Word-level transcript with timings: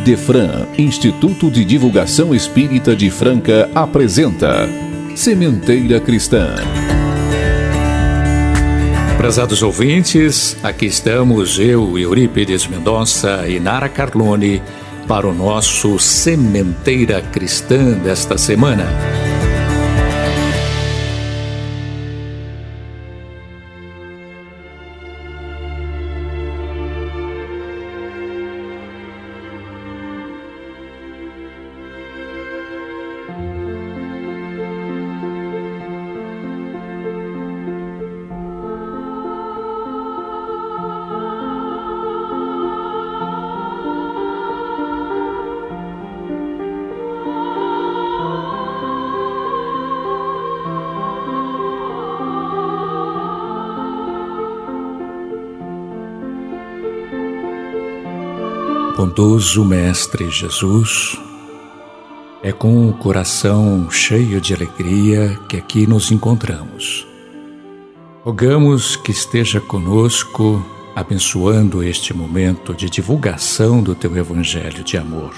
Idefran, 0.00 0.66
Instituto 0.78 1.50
de 1.50 1.62
Divulgação 1.62 2.34
Espírita 2.34 2.96
de 2.96 3.10
Franca, 3.10 3.68
apresenta 3.74 4.66
Sementeira 5.14 6.00
Cristã. 6.00 6.54
Prezados 9.18 9.62
ouvintes, 9.62 10.56
aqui 10.62 10.86
estamos 10.86 11.58
eu, 11.58 11.98
Eurípides 11.98 12.66
Mendonça 12.66 13.46
e 13.46 13.60
Nara 13.60 13.90
Carlone 13.90 14.62
para 15.06 15.28
o 15.28 15.34
nosso 15.34 15.98
Sementeira 15.98 17.20
Cristã 17.20 17.92
desta 17.92 18.38
semana. 18.38 18.86
Bondoso 59.10 59.64
Mestre 59.64 60.30
Jesus, 60.30 61.18
é 62.44 62.52
com 62.52 62.88
o 62.88 62.92
coração 62.92 63.90
cheio 63.90 64.40
de 64.40 64.54
alegria 64.54 65.36
que 65.48 65.56
aqui 65.56 65.84
nos 65.84 66.12
encontramos. 66.12 67.08
Rogamos 68.22 68.94
que 68.94 69.10
esteja 69.10 69.60
conosco, 69.60 70.64
abençoando 70.94 71.82
este 71.82 72.14
momento 72.14 72.72
de 72.72 72.88
divulgação 72.88 73.82
do 73.82 73.96
Teu 73.96 74.16
Evangelho 74.16 74.84
de 74.84 74.96
amor. 74.96 75.34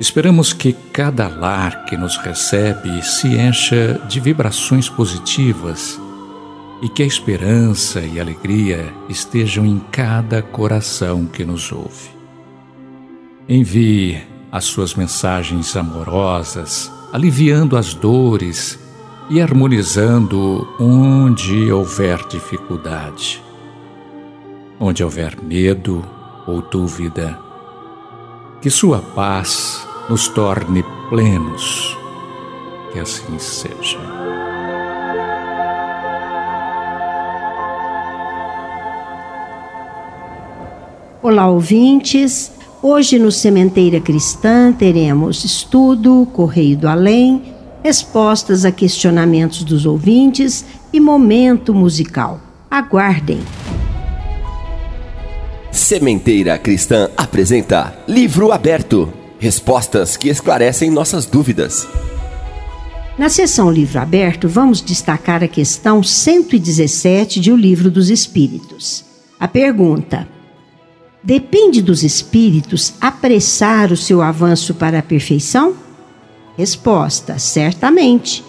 Esperamos 0.00 0.52
que 0.52 0.72
cada 0.92 1.28
lar 1.28 1.84
que 1.84 1.96
nos 1.96 2.16
recebe 2.16 3.00
se 3.04 3.28
encha 3.28 4.02
de 4.08 4.18
vibrações 4.18 4.88
positivas 4.88 6.00
e 6.82 6.88
que 6.88 7.04
a 7.04 7.06
esperança 7.06 8.00
e 8.00 8.18
alegria 8.18 8.92
estejam 9.08 9.64
em 9.64 9.78
cada 9.78 10.42
coração 10.42 11.26
que 11.26 11.44
nos 11.44 11.70
ouve. 11.70 12.13
Envie 13.46 14.22
as 14.50 14.64
suas 14.64 14.94
mensagens 14.94 15.76
amorosas, 15.76 16.90
aliviando 17.12 17.76
as 17.76 17.92
dores 17.92 18.78
e 19.28 19.38
harmonizando 19.38 20.66
onde 20.80 21.70
houver 21.70 22.26
dificuldade. 22.26 23.42
Onde 24.80 25.04
houver 25.04 25.36
medo 25.42 26.02
ou 26.46 26.62
dúvida, 26.62 27.38
que 28.62 28.70
Sua 28.70 29.00
paz 29.00 29.86
nos 30.08 30.26
torne 30.28 30.82
plenos. 31.10 31.94
Que 32.92 33.00
assim 33.00 33.38
seja. 33.38 33.98
Olá, 41.22 41.46
ouvintes. 41.46 42.53
Hoje 42.86 43.18
no 43.18 43.32
Sementeira 43.32 43.98
Cristã 43.98 44.70
teremos 44.70 45.42
estudo, 45.42 46.28
Correio 46.34 46.76
do 46.76 46.86
Além, 46.86 47.54
respostas 47.82 48.66
a 48.66 48.70
questionamentos 48.70 49.64
dos 49.64 49.86
ouvintes 49.86 50.66
e 50.92 51.00
momento 51.00 51.72
musical. 51.72 52.38
Aguardem! 52.70 53.40
Sementeira 55.72 56.58
Cristã 56.58 57.08
apresenta 57.16 57.96
Livro 58.06 58.52
Aberto 58.52 59.10
Respostas 59.38 60.18
que 60.18 60.28
esclarecem 60.28 60.90
nossas 60.90 61.24
dúvidas. 61.24 61.88
Na 63.16 63.30
sessão 63.30 63.72
Livro 63.72 63.98
Aberto, 63.98 64.46
vamos 64.46 64.82
destacar 64.82 65.42
a 65.42 65.48
questão 65.48 66.02
117 66.02 67.40
de 67.40 67.50
O 67.50 67.56
Livro 67.56 67.90
dos 67.90 68.10
Espíritos. 68.10 69.06
A 69.40 69.48
pergunta: 69.48 70.33
Depende 71.24 71.80
dos 71.80 72.02
espíritos 72.02 72.92
apressar 73.00 73.90
o 73.90 73.96
seu 73.96 74.20
avanço 74.20 74.74
para 74.74 74.98
a 74.98 75.02
perfeição? 75.02 75.72
Resposta: 76.54 77.38
certamente. 77.38 78.44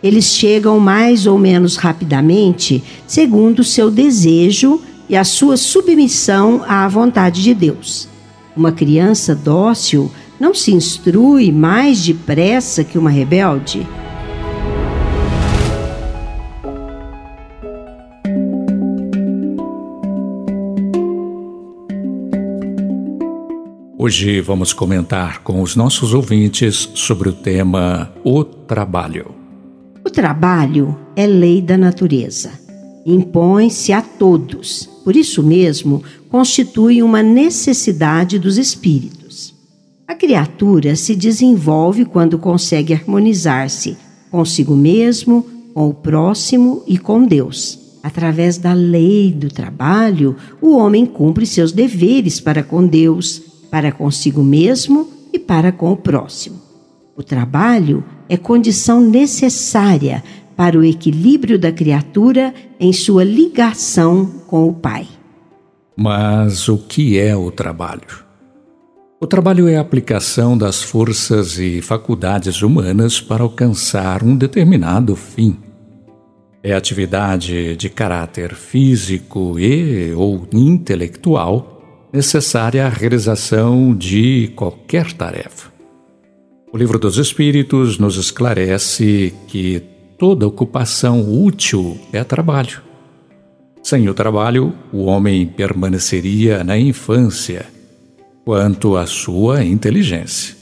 Eles 0.00 0.26
chegam 0.26 0.78
mais 0.78 1.26
ou 1.26 1.36
menos 1.36 1.76
rapidamente, 1.76 2.82
segundo 3.08 3.58
o 3.58 3.64
seu 3.64 3.90
desejo 3.90 4.80
e 5.08 5.16
a 5.16 5.24
sua 5.24 5.56
submissão 5.56 6.64
à 6.68 6.86
vontade 6.86 7.42
de 7.42 7.54
Deus. 7.54 8.08
Uma 8.56 8.70
criança 8.70 9.34
dócil 9.34 10.08
não 10.38 10.54
se 10.54 10.72
instrui 10.72 11.50
mais 11.50 12.04
depressa 12.04 12.84
que 12.84 12.98
uma 12.98 13.10
rebelde? 13.10 13.84
Hoje 24.04 24.40
vamos 24.40 24.72
comentar 24.72 25.44
com 25.44 25.62
os 25.62 25.76
nossos 25.76 26.12
ouvintes 26.12 26.90
sobre 26.92 27.28
o 27.28 27.32
tema 27.32 28.12
O 28.24 28.42
Trabalho. 28.42 29.30
O 30.04 30.10
trabalho 30.10 30.98
é 31.14 31.24
lei 31.24 31.62
da 31.62 31.78
natureza. 31.78 32.50
Impõe-se 33.06 33.92
a 33.92 34.02
todos. 34.02 34.90
Por 35.04 35.14
isso 35.14 35.40
mesmo, 35.40 36.02
constitui 36.28 37.00
uma 37.00 37.22
necessidade 37.22 38.40
dos 38.40 38.58
espíritos. 38.58 39.54
A 40.08 40.16
criatura 40.16 40.96
se 40.96 41.14
desenvolve 41.14 42.04
quando 42.04 42.40
consegue 42.40 42.92
harmonizar-se 42.92 43.96
consigo 44.32 44.74
mesmo, 44.74 45.46
com 45.72 45.88
o 45.88 45.94
próximo 45.94 46.82
e 46.88 46.98
com 46.98 47.24
Deus. 47.24 47.78
Através 48.02 48.58
da 48.58 48.72
lei 48.72 49.30
do 49.30 49.48
trabalho, 49.48 50.34
o 50.60 50.76
homem 50.76 51.06
cumpre 51.06 51.46
seus 51.46 51.70
deveres 51.70 52.40
para 52.40 52.64
com 52.64 52.84
Deus 52.84 53.51
para 53.72 53.90
consigo 53.90 54.44
mesmo 54.44 55.08
e 55.32 55.38
para 55.38 55.72
com 55.72 55.90
o 55.90 55.96
próximo. 55.96 56.60
O 57.16 57.22
trabalho 57.22 58.04
é 58.28 58.36
condição 58.36 59.00
necessária 59.00 60.22
para 60.54 60.78
o 60.78 60.84
equilíbrio 60.84 61.58
da 61.58 61.72
criatura 61.72 62.52
em 62.78 62.92
sua 62.92 63.24
ligação 63.24 64.26
com 64.46 64.68
o 64.68 64.74
Pai. 64.74 65.08
Mas 65.96 66.68
o 66.68 66.76
que 66.76 67.18
é 67.18 67.34
o 67.34 67.50
trabalho? 67.50 68.26
O 69.18 69.26
trabalho 69.26 69.66
é 69.66 69.78
a 69.78 69.80
aplicação 69.80 70.58
das 70.58 70.82
forças 70.82 71.58
e 71.58 71.80
faculdades 71.80 72.60
humanas 72.60 73.22
para 73.22 73.42
alcançar 73.42 74.22
um 74.22 74.36
determinado 74.36 75.16
fim. 75.16 75.56
É 76.62 76.74
atividade 76.74 77.74
de 77.76 77.88
caráter 77.88 78.54
físico 78.54 79.58
e 79.58 80.12
ou 80.12 80.46
intelectual 80.52 81.71
necessária 82.12 82.86
à 82.86 82.88
realização 82.88 83.94
de 83.94 84.52
qualquer 84.54 85.12
tarefa. 85.12 85.72
O 86.72 86.76
Livro 86.76 86.98
dos 86.98 87.16
Espíritos 87.18 87.98
nos 87.98 88.16
esclarece 88.16 89.32
que 89.48 89.82
toda 90.18 90.46
ocupação 90.46 91.20
útil 91.44 91.98
é 92.12 92.22
trabalho. 92.22 92.82
Sem 93.82 94.08
o 94.08 94.14
trabalho, 94.14 94.72
o 94.92 95.04
homem 95.04 95.46
permaneceria 95.46 96.62
na 96.62 96.78
infância 96.78 97.66
quanto 98.44 98.96
à 98.96 99.06
sua 99.06 99.64
inteligência. 99.64 100.54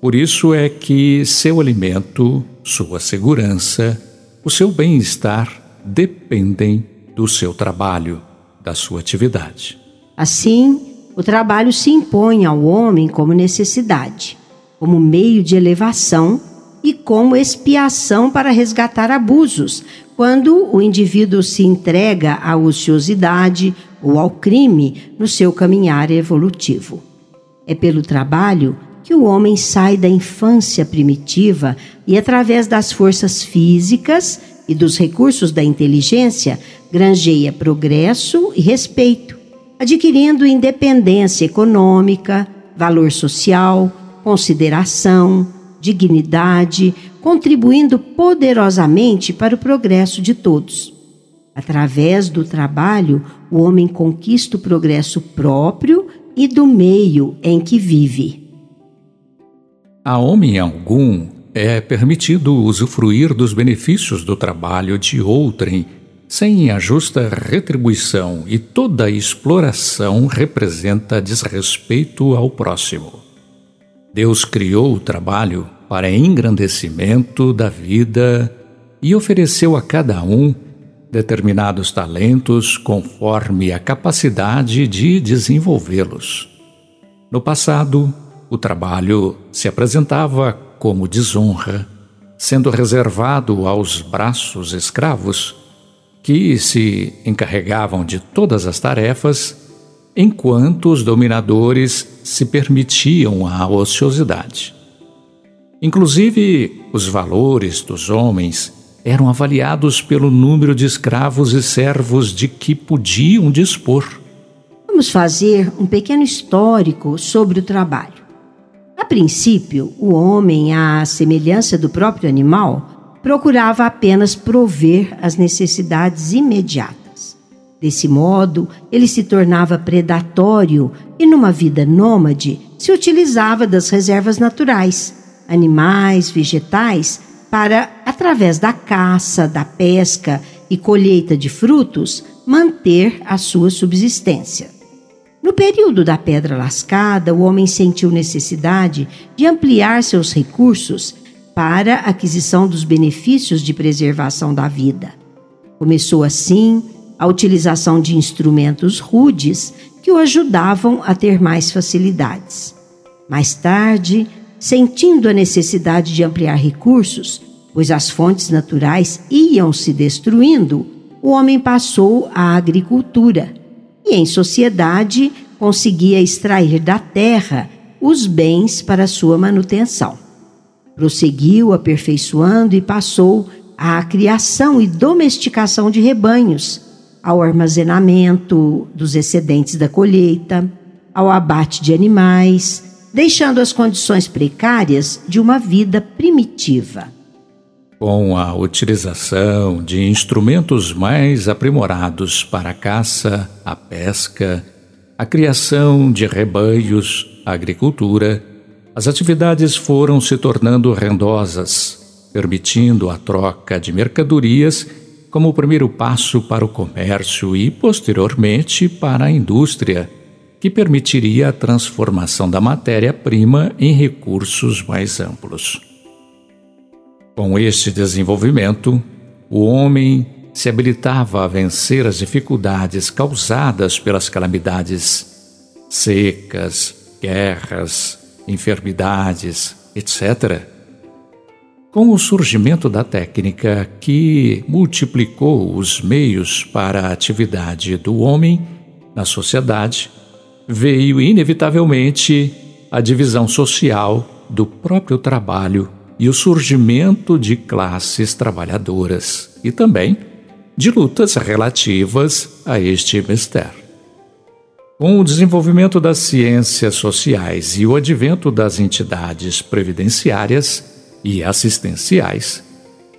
Por 0.00 0.14
isso 0.14 0.54
é 0.54 0.68
que 0.68 1.24
seu 1.24 1.60
alimento, 1.60 2.44
sua 2.62 3.00
segurança, 3.00 4.00
o 4.44 4.50
seu 4.50 4.70
bem-estar 4.70 5.62
dependem 5.84 6.84
do 7.14 7.26
seu 7.28 7.52
trabalho, 7.52 8.20
da 8.60 8.74
sua 8.74 9.00
atividade. 9.00 9.81
Assim, 10.16 10.80
o 11.16 11.22
trabalho 11.22 11.72
se 11.72 11.90
impõe 11.90 12.44
ao 12.44 12.62
homem 12.62 13.08
como 13.08 13.32
necessidade, 13.32 14.38
como 14.78 14.98
meio 14.98 15.42
de 15.42 15.56
elevação 15.56 16.40
e 16.82 16.92
como 16.92 17.36
expiação 17.36 18.30
para 18.30 18.50
resgatar 18.50 19.10
abusos, 19.10 19.84
quando 20.16 20.68
o 20.72 20.80
indivíduo 20.80 21.42
se 21.42 21.64
entrega 21.64 22.34
à 22.42 22.56
ociosidade 22.56 23.74
ou 24.02 24.18
ao 24.18 24.30
crime 24.30 25.12
no 25.18 25.28
seu 25.28 25.52
caminhar 25.52 26.10
evolutivo. 26.10 27.02
É 27.66 27.74
pelo 27.74 28.02
trabalho 28.02 28.76
que 29.04 29.14
o 29.14 29.24
homem 29.24 29.56
sai 29.56 29.96
da 29.96 30.08
infância 30.08 30.84
primitiva 30.84 31.76
e, 32.06 32.16
através 32.16 32.66
das 32.66 32.92
forças 32.92 33.42
físicas 33.42 34.40
e 34.68 34.74
dos 34.74 34.98
recursos 34.98 35.52
da 35.52 35.62
inteligência, 35.62 36.58
granjeia 36.90 37.52
progresso 37.52 38.52
e 38.56 38.60
respeito 38.60 39.41
adquirindo 39.82 40.46
independência 40.46 41.44
econômica, 41.44 42.46
valor 42.76 43.10
social, 43.10 43.90
consideração, 44.22 45.44
dignidade, 45.80 46.94
contribuindo 47.20 47.98
poderosamente 47.98 49.32
para 49.32 49.56
o 49.56 49.58
progresso 49.58 50.22
de 50.22 50.34
todos. 50.34 50.94
Através 51.52 52.28
do 52.28 52.44
trabalho, 52.44 53.24
o 53.50 53.60
homem 53.60 53.88
conquista 53.88 54.56
o 54.56 54.60
progresso 54.60 55.20
próprio 55.20 56.06
e 56.36 56.46
do 56.46 56.64
meio 56.64 57.34
em 57.42 57.58
que 57.58 57.76
vive. 57.76 58.48
A 60.04 60.16
homem 60.16 60.60
algum 60.60 61.26
é 61.52 61.80
permitido 61.80 62.54
usufruir 62.54 63.34
dos 63.34 63.52
benefícios 63.52 64.22
do 64.22 64.36
trabalho 64.36 64.96
de 64.96 65.20
outrem 65.20 65.86
sem 66.32 66.70
a 66.70 66.78
justa 66.78 67.28
retribuição 67.28 68.44
e 68.46 68.58
toda 68.58 69.10
exploração 69.10 70.26
representa 70.26 71.20
desrespeito 71.20 72.34
ao 72.34 72.48
próximo. 72.48 73.20
Deus 74.14 74.42
criou 74.42 74.94
o 74.94 74.98
trabalho 74.98 75.68
para 75.90 76.10
engrandecimento 76.10 77.52
da 77.52 77.68
vida 77.68 78.50
e 79.02 79.14
ofereceu 79.14 79.76
a 79.76 79.82
cada 79.82 80.22
um 80.22 80.54
determinados 81.12 81.92
talentos 81.92 82.78
conforme 82.78 83.70
a 83.70 83.78
capacidade 83.78 84.88
de 84.88 85.20
desenvolvê-los. 85.20 86.48
No 87.30 87.42
passado, 87.42 88.10
o 88.48 88.56
trabalho 88.56 89.36
se 89.52 89.68
apresentava 89.68 90.54
como 90.78 91.06
desonra, 91.06 91.86
sendo 92.38 92.70
reservado 92.70 93.68
aos 93.68 94.00
braços 94.00 94.72
escravos, 94.72 95.61
que 96.22 96.56
se 96.58 97.12
encarregavam 97.24 98.04
de 98.04 98.20
todas 98.20 98.66
as 98.66 98.78
tarefas, 98.78 99.56
enquanto 100.16 100.90
os 100.90 101.02
dominadores 101.02 102.20
se 102.22 102.46
permitiam 102.46 103.46
a 103.46 103.66
ociosidade. 103.66 104.74
Inclusive, 105.80 106.82
os 106.92 107.08
valores 107.08 107.80
dos 107.80 108.08
homens 108.08 108.72
eram 109.04 109.28
avaliados 109.28 110.00
pelo 110.00 110.30
número 110.30 110.74
de 110.76 110.84
escravos 110.84 111.52
e 111.52 111.62
servos 111.62 112.32
de 112.32 112.46
que 112.46 112.72
podiam 112.74 113.50
dispor. 113.50 114.20
Vamos 114.86 115.10
fazer 115.10 115.72
um 115.78 115.86
pequeno 115.86 116.22
histórico 116.22 117.18
sobre 117.18 117.58
o 117.58 117.62
trabalho. 117.62 118.22
A 118.96 119.04
princípio, 119.04 119.92
o 119.98 120.14
homem, 120.14 120.72
à 120.72 121.04
semelhança 121.04 121.76
do 121.76 121.88
próprio 121.88 122.28
animal, 122.28 122.91
procurava 123.22 123.86
apenas 123.86 124.34
prover 124.34 125.16
as 125.22 125.36
necessidades 125.36 126.32
imediatas. 126.32 127.36
Desse 127.80 128.06
modo, 128.08 128.68
ele 128.90 129.08
se 129.08 129.24
tornava 129.24 129.78
predatório 129.78 130.92
e, 131.18 131.26
numa 131.26 131.52
vida 131.52 131.84
nômade, 131.84 132.60
se 132.78 132.92
utilizava 132.92 133.66
das 133.66 133.88
reservas 133.90 134.38
naturais, 134.38 135.14
animais, 135.48 136.30
vegetais, 136.30 137.20
para, 137.50 137.90
através 138.06 138.58
da 138.58 138.72
caça, 138.72 139.46
da 139.46 139.64
pesca 139.64 140.40
e 140.70 140.76
colheita 140.76 141.36
de 141.36 141.48
frutos, 141.48 142.24
manter 142.46 143.20
a 143.26 143.36
sua 143.36 143.68
subsistência. 143.68 144.70
No 145.42 145.52
período 145.52 146.04
da 146.04 146.16
pedra 146.16 146.56
lascada, 146.56 147.34
o 147.34 147.40
homem 147.40 147.66
sentiu 147.66 148.10
necessidade 148.10 149.08
de 149.36 149.44
ampliar 149.44 150.02
seus 150.02 150.32
recursos 150.32 151.14
para 151.54 151.96
a 151.96 152.10
aquisição 152.10 152.66
dos 152.66 152.84
benefícios 152.84 153.60
de 153.60 153.74
preservação 153.74 154.54
da 154.54 154.68
vida. 154.68 155.12
Começou 155.78 156.22
assim 156.22 156.82
a 157.18 157.26
utilização 157.26 158.00
de 158.00 158.16
instrumentos 158.16 158.98
rudes 158.98 159.72
que 160.02 160.10
o 160.10 160.16
ajudavam 160.16 161.02
a 161.04 161.14
ter 161.14 161.40
mais 161.40 161.70
facilidades. 161.70 162.74
Mais 163.28 163.54
tarde, 163.54 164.26
sentindo 164.58 165.28
a 165.28 165.32
necessidade 165.32 166.14
de 166.14 166.24
ampliar 166.24 166.56
recursos, 166.56 167.40
pois 167.72 167.90
as 167.90 168.10
fontes 168.10 168.50
naturais 168.50 169.20
iam 169.30 169.72
se 169.72 169.92
destruindo, 169.92 170.86
o 171.22 171.30
homem 171.30 171.58
passou 171.58 172.28
à 172.34 172.56
agricultura 172.56 173.54
e, 174.04 174.14
em 174.14 174.26
sociedade, 174.26 175.32
conseguia 175.58 176.20
extrair 176.20 176.80
da 176.80 176.98
terra 176.98 177.70
os 178.00 178.26
bens 178.26 178.82
para 178.82 179.06
sua 179.06 179.38
manutenção. 179.38 180.21
Prosseguiu 180.94 181.72
aperfeiçoando 181.72 182.74
e 182.74 182.80
passou 182.80 183.48
à 183.76 184.02
criação 184.04 184.80
e 184.80 184.86
domesticação 184.86 185.90
de 185.90 186.00
rebanhos, 186.00 186.80
ao 187.22 187.40
armazenamento 187.40 188.86
dos 188.94 189.14
excedentes 189.14 189.76
da 189.76 189.88
colheita, 189.88 190.70
ao 191.14 191.30
abate 191.30 191.82
de 191.82 191.94
animais, 191.94 193.08
deixando 193.12 193.60
as 193.60 193.72
condições 193.72 194.26
precárias 194.26 195.22
de 195.28 195.38
uma 195.38 195.58
vida 195.58 196.00
primitiva. 196.00 197.08
Com 197.98 198.36
a 198.36 198.54
utilização 198.54 199.82
de 199.82 200.02
instrumentos 200.02 200.92
mais 200.92 201.48
aprimorados 201.48 202.42
para 202.42 202.70
a 202.70 202.74
caça, 202.74 203.48
a 203.64 203.76
pesca, 203.76 204.64
a 205.16 205.24
criação 205.24 206.10
de 206.10 206.26
rebanhos, 206.26 207.40
a 207.46 207.52
agricultura, 207.52 208.42
as 208.94 209.08
atividades 209.08 209.74
foram 209.74 210.20
se 210.20 210.36
tornando 210.36 210.92
rendosas, 210.92 212.28
permitindo 212.32 213.08
a 213.08 213.16
troca 213.16 213.80
de 213.80 213.92
mercadorias 213.92 214.86
como 215.30 215.48
o 215.48 215.54
primeiro 215.54 215.88
passo 215.88 216.42
para 216.42 216.64
o 216.64 216.68
comércio 216.68 217.56
e, 217.56 217.70
posteriormente, 217.70 218.88
para 218.88 219.24
a 219.24 219.30
indústria 219.30 220.10
que 220.60 220.68
permitiria 220.68 221.48
a 221.48 221.52
transformação 221.52 222.48
da 222.48 222.60
matéria-prima 222.60 223.72
em 223.78 223.92
recursos 223.94 224.82
mais 224.82 225.18
amplos. 225.20 225.80
Com 227.34 227.58
este 227.58 227.90
desenvolvimento, 227.90 229.02
o 229.48 229.64
homem 229.64 230.26
se 230.52 230.68
habilitava 230.68 231.44
a 231.44 231.48
vencer 231.48 232.06
as 232.06 232.18
dificuldades 232.18 233.08
causadas 233.08 233.98
pelas 233.98 234.28
calamidades 234.28 235.26
secas, 235.88 236.94
guerras, 237.20 238.21
enfermidades, 238.46 239.76
etc. 239.94 240.62
Com 241.90 242.10
o 242.10 242.18
surgimento 242.18 242.88
da 242.88 243.04
técnica 243.04 243.88
que 244.00 244.64
multiplicou 244.66 245.76
os 245.76 246.00
meios 246.00 246.64
para 246.64 247.02
a 247.02 247.12
atividade 247.12 247.96
do 247.96 248.18
homem 248.18 248.66
na 249.14 249.24
sociedade, 249.24 250.10
veio 250.66 251.20
inevitavelmente 251.20 252.54
a 252.90 253.00
divisão 253.00 253.46
social 253.46 254.46
do 254.48 254.64
próprio 254.64 255.18
trabalho 255.18 255.90
e 256.18 256.28
o 256.28 256.32
surgimento 256.32 257.38
de 257.38 257.56
classes 257.56 258.32
trabalhadoras 258.32 259.58
e 259.62 259.72
também 259.72 260.16
de 260.76 260.90
lutas 260.90 261.34
relativas 261.34 262.62
a 262.64 262.80
este 262.80 263.20
mistério. 263.26 263.81
Com 265.02 265.18
o 265.18 265.24
desenvolvimento 265.24 265.98
das 265.98 266.18
ciências 266.18 266.94
sociais 266.94 267.76
e 267.76 267.84
o 267.84 267.96
advento 267.96 268.52
das 268.52 268.78
entidades 268.78 269.60
previdenciárias 269.60 271.18
e 271.24 271.42
assistenciais, 271.42 272.62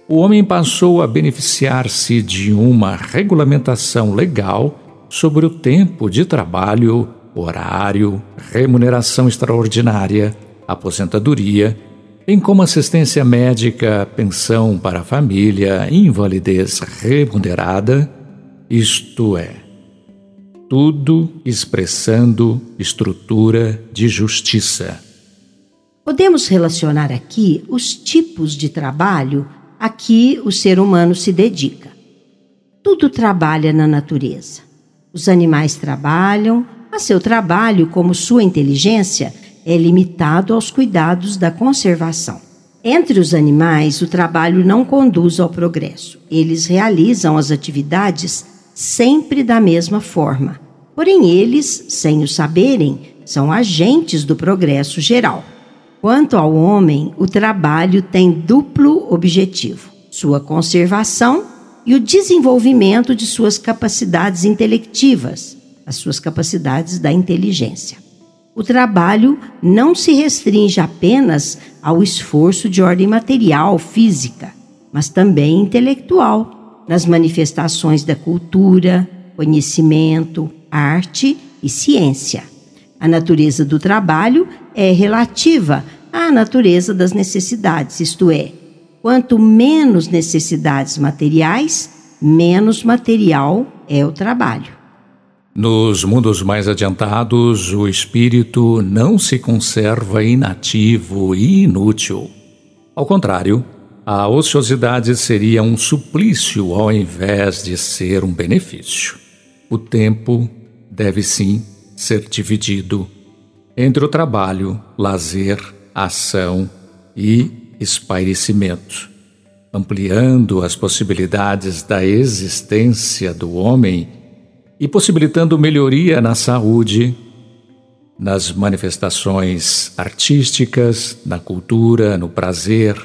o 0.08 0.16
homem 0.16 0.46
passou 0.46 1.02
a 1.02 1.08
beneficiar-se 1.08 2.22
de 2.22 2.54
uma 2.54 2.96
regulamentação 2.96 4.16
legal 4.16 4.80
sobre 5.10 5.46
o 5.46 5.50
tempo 5.50 6.10
de 6.10 6.24
trabalho 6.24 7.10
horário, 7.36 8.22
remuneração 8.54 9.28
extraordinária, 9.28 10.34
aposentadoria, 10.66 11.78
bem 12.26 12.40
como 12.40 12.62
assistência 12.62 13.26
médica, 13.26 14.08
pensão 14.16 14.78
para 14.78 15.02
a 15.02 15.04
família, 15.04 15.90
invalidez 15.92 16.80
remunerada, 16.80 18.10
isto 18.70 19.36
é, 19.36 19.63
tudo 20.74 21.30
expressando 21.46 22.60
estrutura 22.80 23.80
de 23.94 24.08
justiça. 24.08 25.00
Podemos 26.04 26.48
relacionar 26.48 27.12
aqui 27.12 27.64
os 27.70 27.94
tipos 27.94 28.54
de 28.54 28.70
trabalho 28.70 29.48
a 29.80 29.88
que 29.88 30.42
o 30.44 30.52
ser 30.52 30.80
humano 30.80 31.14
se 31.14 31.32
dedica. 31.32 31.92
Tudo 32.82 33.08
trabalha 33.08 33.72
na 33.72 33.86
natureza. 33.86 34.62
Os 35.14 35.30
animais 35.30 35.76
trabalham, 35.76 36.66
mas 36.92 37.04
seu 37.04 37.20
trabalho, 37.20 37.86
como 37.90 38.16
sua 38.16 38.42
inteligência, 38.42 39.32
é 39.64 39.78
limitado 39.78 40.56
aos 40.56 40.72
cuidados 40.72 41.38
da 41.38 41.52
conservação. 41.52 42.42
Entre 42.84 43.20
os 43.20 43.36
animais, 43.36 44.02
o 44.02 44.08
trabalho 44.08 44.66
não 44.66 44.84
conduz 44.84 45.40
ao 45.40 45.50
progresso. 45.50 46.18
Eles 46.32 46.66
realizam 46.66 47.38
as 47.38 47.52
atividades 47.52 48.44
sempre 48.74 49.44
da 49.44 49.62
mesma 49.62 50.02
forma. 50.02 50.63
Porém, 50.96 51.30
eles, 51.30 51.86
sem 51.90 52.24
o 52.24 52.28
saberem, 52.28 53.00
são 53.26 53.52
agentes 53.52 54.24
do 54.24 54.36
progresso 54.36 55.02
geral. 55.02 55.44
Quanto 56.02 56.38
ao 56.38 56.54
homem, 56.54 57.14
o 57.18 57.26
trabalho 57.26 58.02
tem 58.02 58.32
duplo 58.32 59.08
objetivo: 59.12 59.90
sua 60.12 60.40
conservação 60.40 61.46
e 61.86 61.96
o 61.96 62.00
desenvolvimento 62.00 63.16
de 63.16 63.26
suas 63.26 63.58
capacidades 63.58 64.46
intelectivas, 64.46 65.58
as 65.86 65.96
suas 65.96 66.20
capacidades 66.20 67.00
da 67.00 67.12
inteligência. 67.12 67.98
O 68.56 68.64
trabalho 68.64 69.40
não 69.62 69.96
se 69.96 70.14
restringe 70.14 70.80
apenas 70.80 71.58
ao 71.82 72.04
esforço 72.04 72.70
de 72.70 72.82
ordem 72.84 73.08
material, 73.08 73.80
física, 73.80 74.54
mas 74.92 75.10
também 75.10 75.60
intelectual, 75.62 76.86
nas 76.88 77.06
manifestações 77.06 78.04
da 78.04 78.16
cultura, 78.16 79.10
conhecimento, 79.36 80.52
arte 80.72 81.38
e 81.62 81.70
ciência. 81.70 82.44
A 83.00 83.08
natureza 83.08 83.66
do 83.66 83.80
trabalho 83.80 84.48
é 84.74 84.92
relativa 84.92 85.84
à 86.12 86.32
natureza 86.32 86.94
das 86.94 87.12
necessidades, 87.12 88.00
isto 88.00 88.32
é, 88.32 88.52
quanto 89.02 89.38
menos 89.38 90.08
necessidades 90.08 90.98
materiais, 90.98 91.90
menos 92.22 92.84
material 92.84 93.68
é 93.90 94.06
o 94.06 94.12
trabalho. 94.12 94.72
Nos 95.56 96.04
mundos 96.04 96.42
mais 96.42 96.68
adiantados, 96.68 97.74
o 97.74 97.88
espírito 97.88 98.82
não 98.82 99.20
se 99.20 99.38
conserva 99.38 100.24
inativo 100.24 101.36
e 101.36 101.64
inútil. 101.64 102.32
Ao 102.96 103.06
contrário, 103.06 103.64
a 104.06 104.28
ociosidade 104.28 105.16
seria 105.16 105.62
um 105.62 105.78
suplício 105.78 106.74
ao 106.74 106.92
invés 106.92 107.64
de 107.64 107.78
ser 107.78 108.24
um 108.24 108.34
benefício. 108.34 109.23
O 109.74 109.78
tempo 109.80 110.48
deve 110.92 111.24
sim 111.24 111.66
ser 111.96 112.30
dividido 112.30 113.10
entre 113.76 114.06
o 114.06 114.08
trabalho, 114.08 114.80
lazer, 114.96 115.60
ação 115.96 116.70
e 117.18 117.74
espairecimento, 117.80 119.10
ampliando 119.74 120.62
as 120.62 120.76
possibilidades 120.76 121.82
da 121.82 122.06
existência 122.06 123.34
do 123.34 123.56
homem 123.56 124.10
e 124.80 124.88
possibilitando 124.88 125.58
melhoria 125.58 126.22
na 126.22 126.36
saúde, 126.36 127.18
nas 128.20 128.52
manifestações 128.52 129.92
artísticas, 129.98 131.18
na 131.26 131.40
cultura, 131.40 132.16
no 132.16 132.30
prazer, 132.30 132.96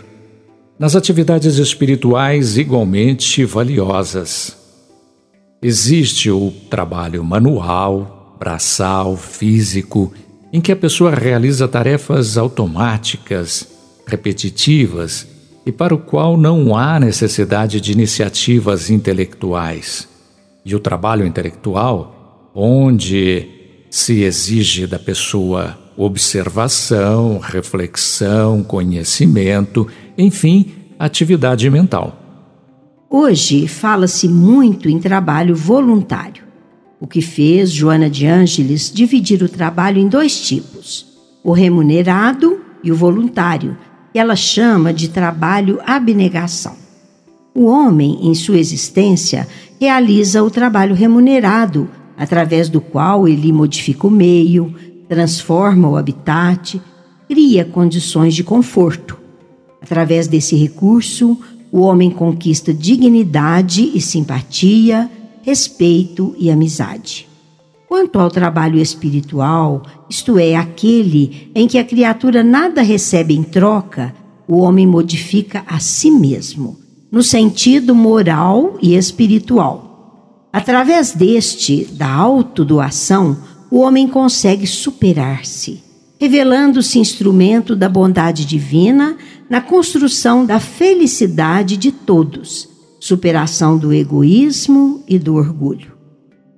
nas 0.79 0.95
atividades 0.95 1.57
espirituais 1.57 2.59
igualmente 2.59 3.43
valiosas. 3.47 4.68
Existe 5.61 6.31
o 6.31 6.53
trabalho 6.71 7.25
manual, 7.25 8.37
braçal, 8.39 9.17
físico, 9.17 10.13
em 10.53 10.61
que 10.61 10.71
a 10.71 10.77
pessoa 10.77 11.11
realiza 11.11 11.67
tarefas 11.67 12.39
automáticas, 12.39 13.67
repetitivas 14.07 15.27
e 15.67 15.73
para 15.73 15.93
o 15.93 15.99
qual 15.99 16.37
não 16.37 16.77
há 16.77 17.01
necessidade 17.01 17.81
de 17.81 17.91
iniciativas 17.91 18.89
intelectuais 18.89 20.09
e 20.65 20.77
o 20.77 20.81
trabalho 20.81 21.27
intelectual, 21.27 22.51
onde 22.55 23.49
se 23.91 24.23
exige 24.23 24.87
da 24.87 24.99
pessoa 24.99 25.77
observação, 25.97 27.39
reflexão, 27.39 28.63
conhecimento, 28.63 29.89
enfim, 30.17 30.73
atividade 30.97 31.69
mental. 31.69 32.28
Hoje 33.11 33.67
fala-se 33.67 34.29
muito 34.29 34.87
em 34.87 34.99
trabalho 34.99 35.57
voluntário, 35.57 36.45
o 37.01 37.07
que 37.07 37.23
fez 37.23 37.73
Joana 37.73 38.11
de 38.11 38.27
Ângeles 38.27 38.93
dividir 38.93 39.43
o 39.43 39.49
trabalho 39.49 39.99
em 39.99 40.07
dois 40.07 40.39
tipos: 40.47 41.07
o 41.43 41.53
remunerado 41.53 42.61
e 42.85 42.93
o 42.93 42.95
voluntário, 42.95 43.79
que 44.13 44.19
ela 44.19 44.37
chama 44.37 44.93
de 44.93 45.09
trabalho 45.09 45.81
abnegação. 45.87 46.77
O 47.55 47.65
homem, 47.65 48.29
em 48.29 48.35
sua 48.35 48.59
existência, 48.59 49.49
realiza 49.81 50.45
o 50.45 50.51
trabalho 50.51 50.95
remunerado, 50.95 51.89
através 52.15 52.69
do 52.69 52.79
qual 52.79 53.27
ele 53.27 53.51
modifica 53.53 54.07
o 54.07 54.11
meio, 54.11 54.75
transforma 55.09 55.89
o 55.89 55.97
habitat, 55.97 56.79
cria 57.27 57.65
condições 57.65 58.35
de 58.35 58.45
conforto. 58.45 59.17
Através 59.81 60.29
desse 60.29 60.55
recurso, 60.57 61.39
o 61.71 61.81
homem 61.81 62.11
conquista 62.11 62.73
dignidade 62.73 63.91
e 63.95 64.01
simpatia, 64.01 65.11
respeito 65.43 66.35
e 66.39 66.51
amizade. 66.51 67.29
Quanto 67.89 68.19
ao 68.19 68.31
trabalho 68.31 68.79
espiritual, 68.79 69.83
isto 70.11 70.39
é, 70.39 70.55
aquele 70.55 71.51
em 71.55 71.67
que 71.67 71.79
a 71.79 71.85
criatura 71.85 72.43
nada 72.43 72.83
recebe 72.83 73.35
em 73.35 73.43
troca, 73.43 74.15
o 74.47 74.59
homem 74.59 74.87
modifica 74.87 75.65
a 75.67 75.79
si 75.79 76.11
mesmo 76.11 76.89
no 77.11 77.23
sentido 77.23 77.95
moral 77.95 78.77
e 78.83 78.95
espiritual. 78.95 80.49
Através 80.53 81.13
deste, 81.13 81.87
da 81.93 82.11
autodoação, 82.11 83.37
o 83.71 83.81
homem 83.81 84.09
consegue 84.09 84.67
superar-se, 84.67 85.83
revelando-se 86.21 86.99
instrumento 86.99 87.77
da 87.77 87.89
bondade 87.89 88.45
divina 88.45 89.17
na 89.49 89.61
construção 89.61 90.45
da 90.45 90.61
felicidade 90.61 91.77
de 91.77 91.91
todos, 91.91 92.69
superação 93.01 93.79
do 93.79 93.93
egoísmo 93.93 95.03
e 95.09 95.19
do 95.19 95.35
orgulho. 95.35 95.93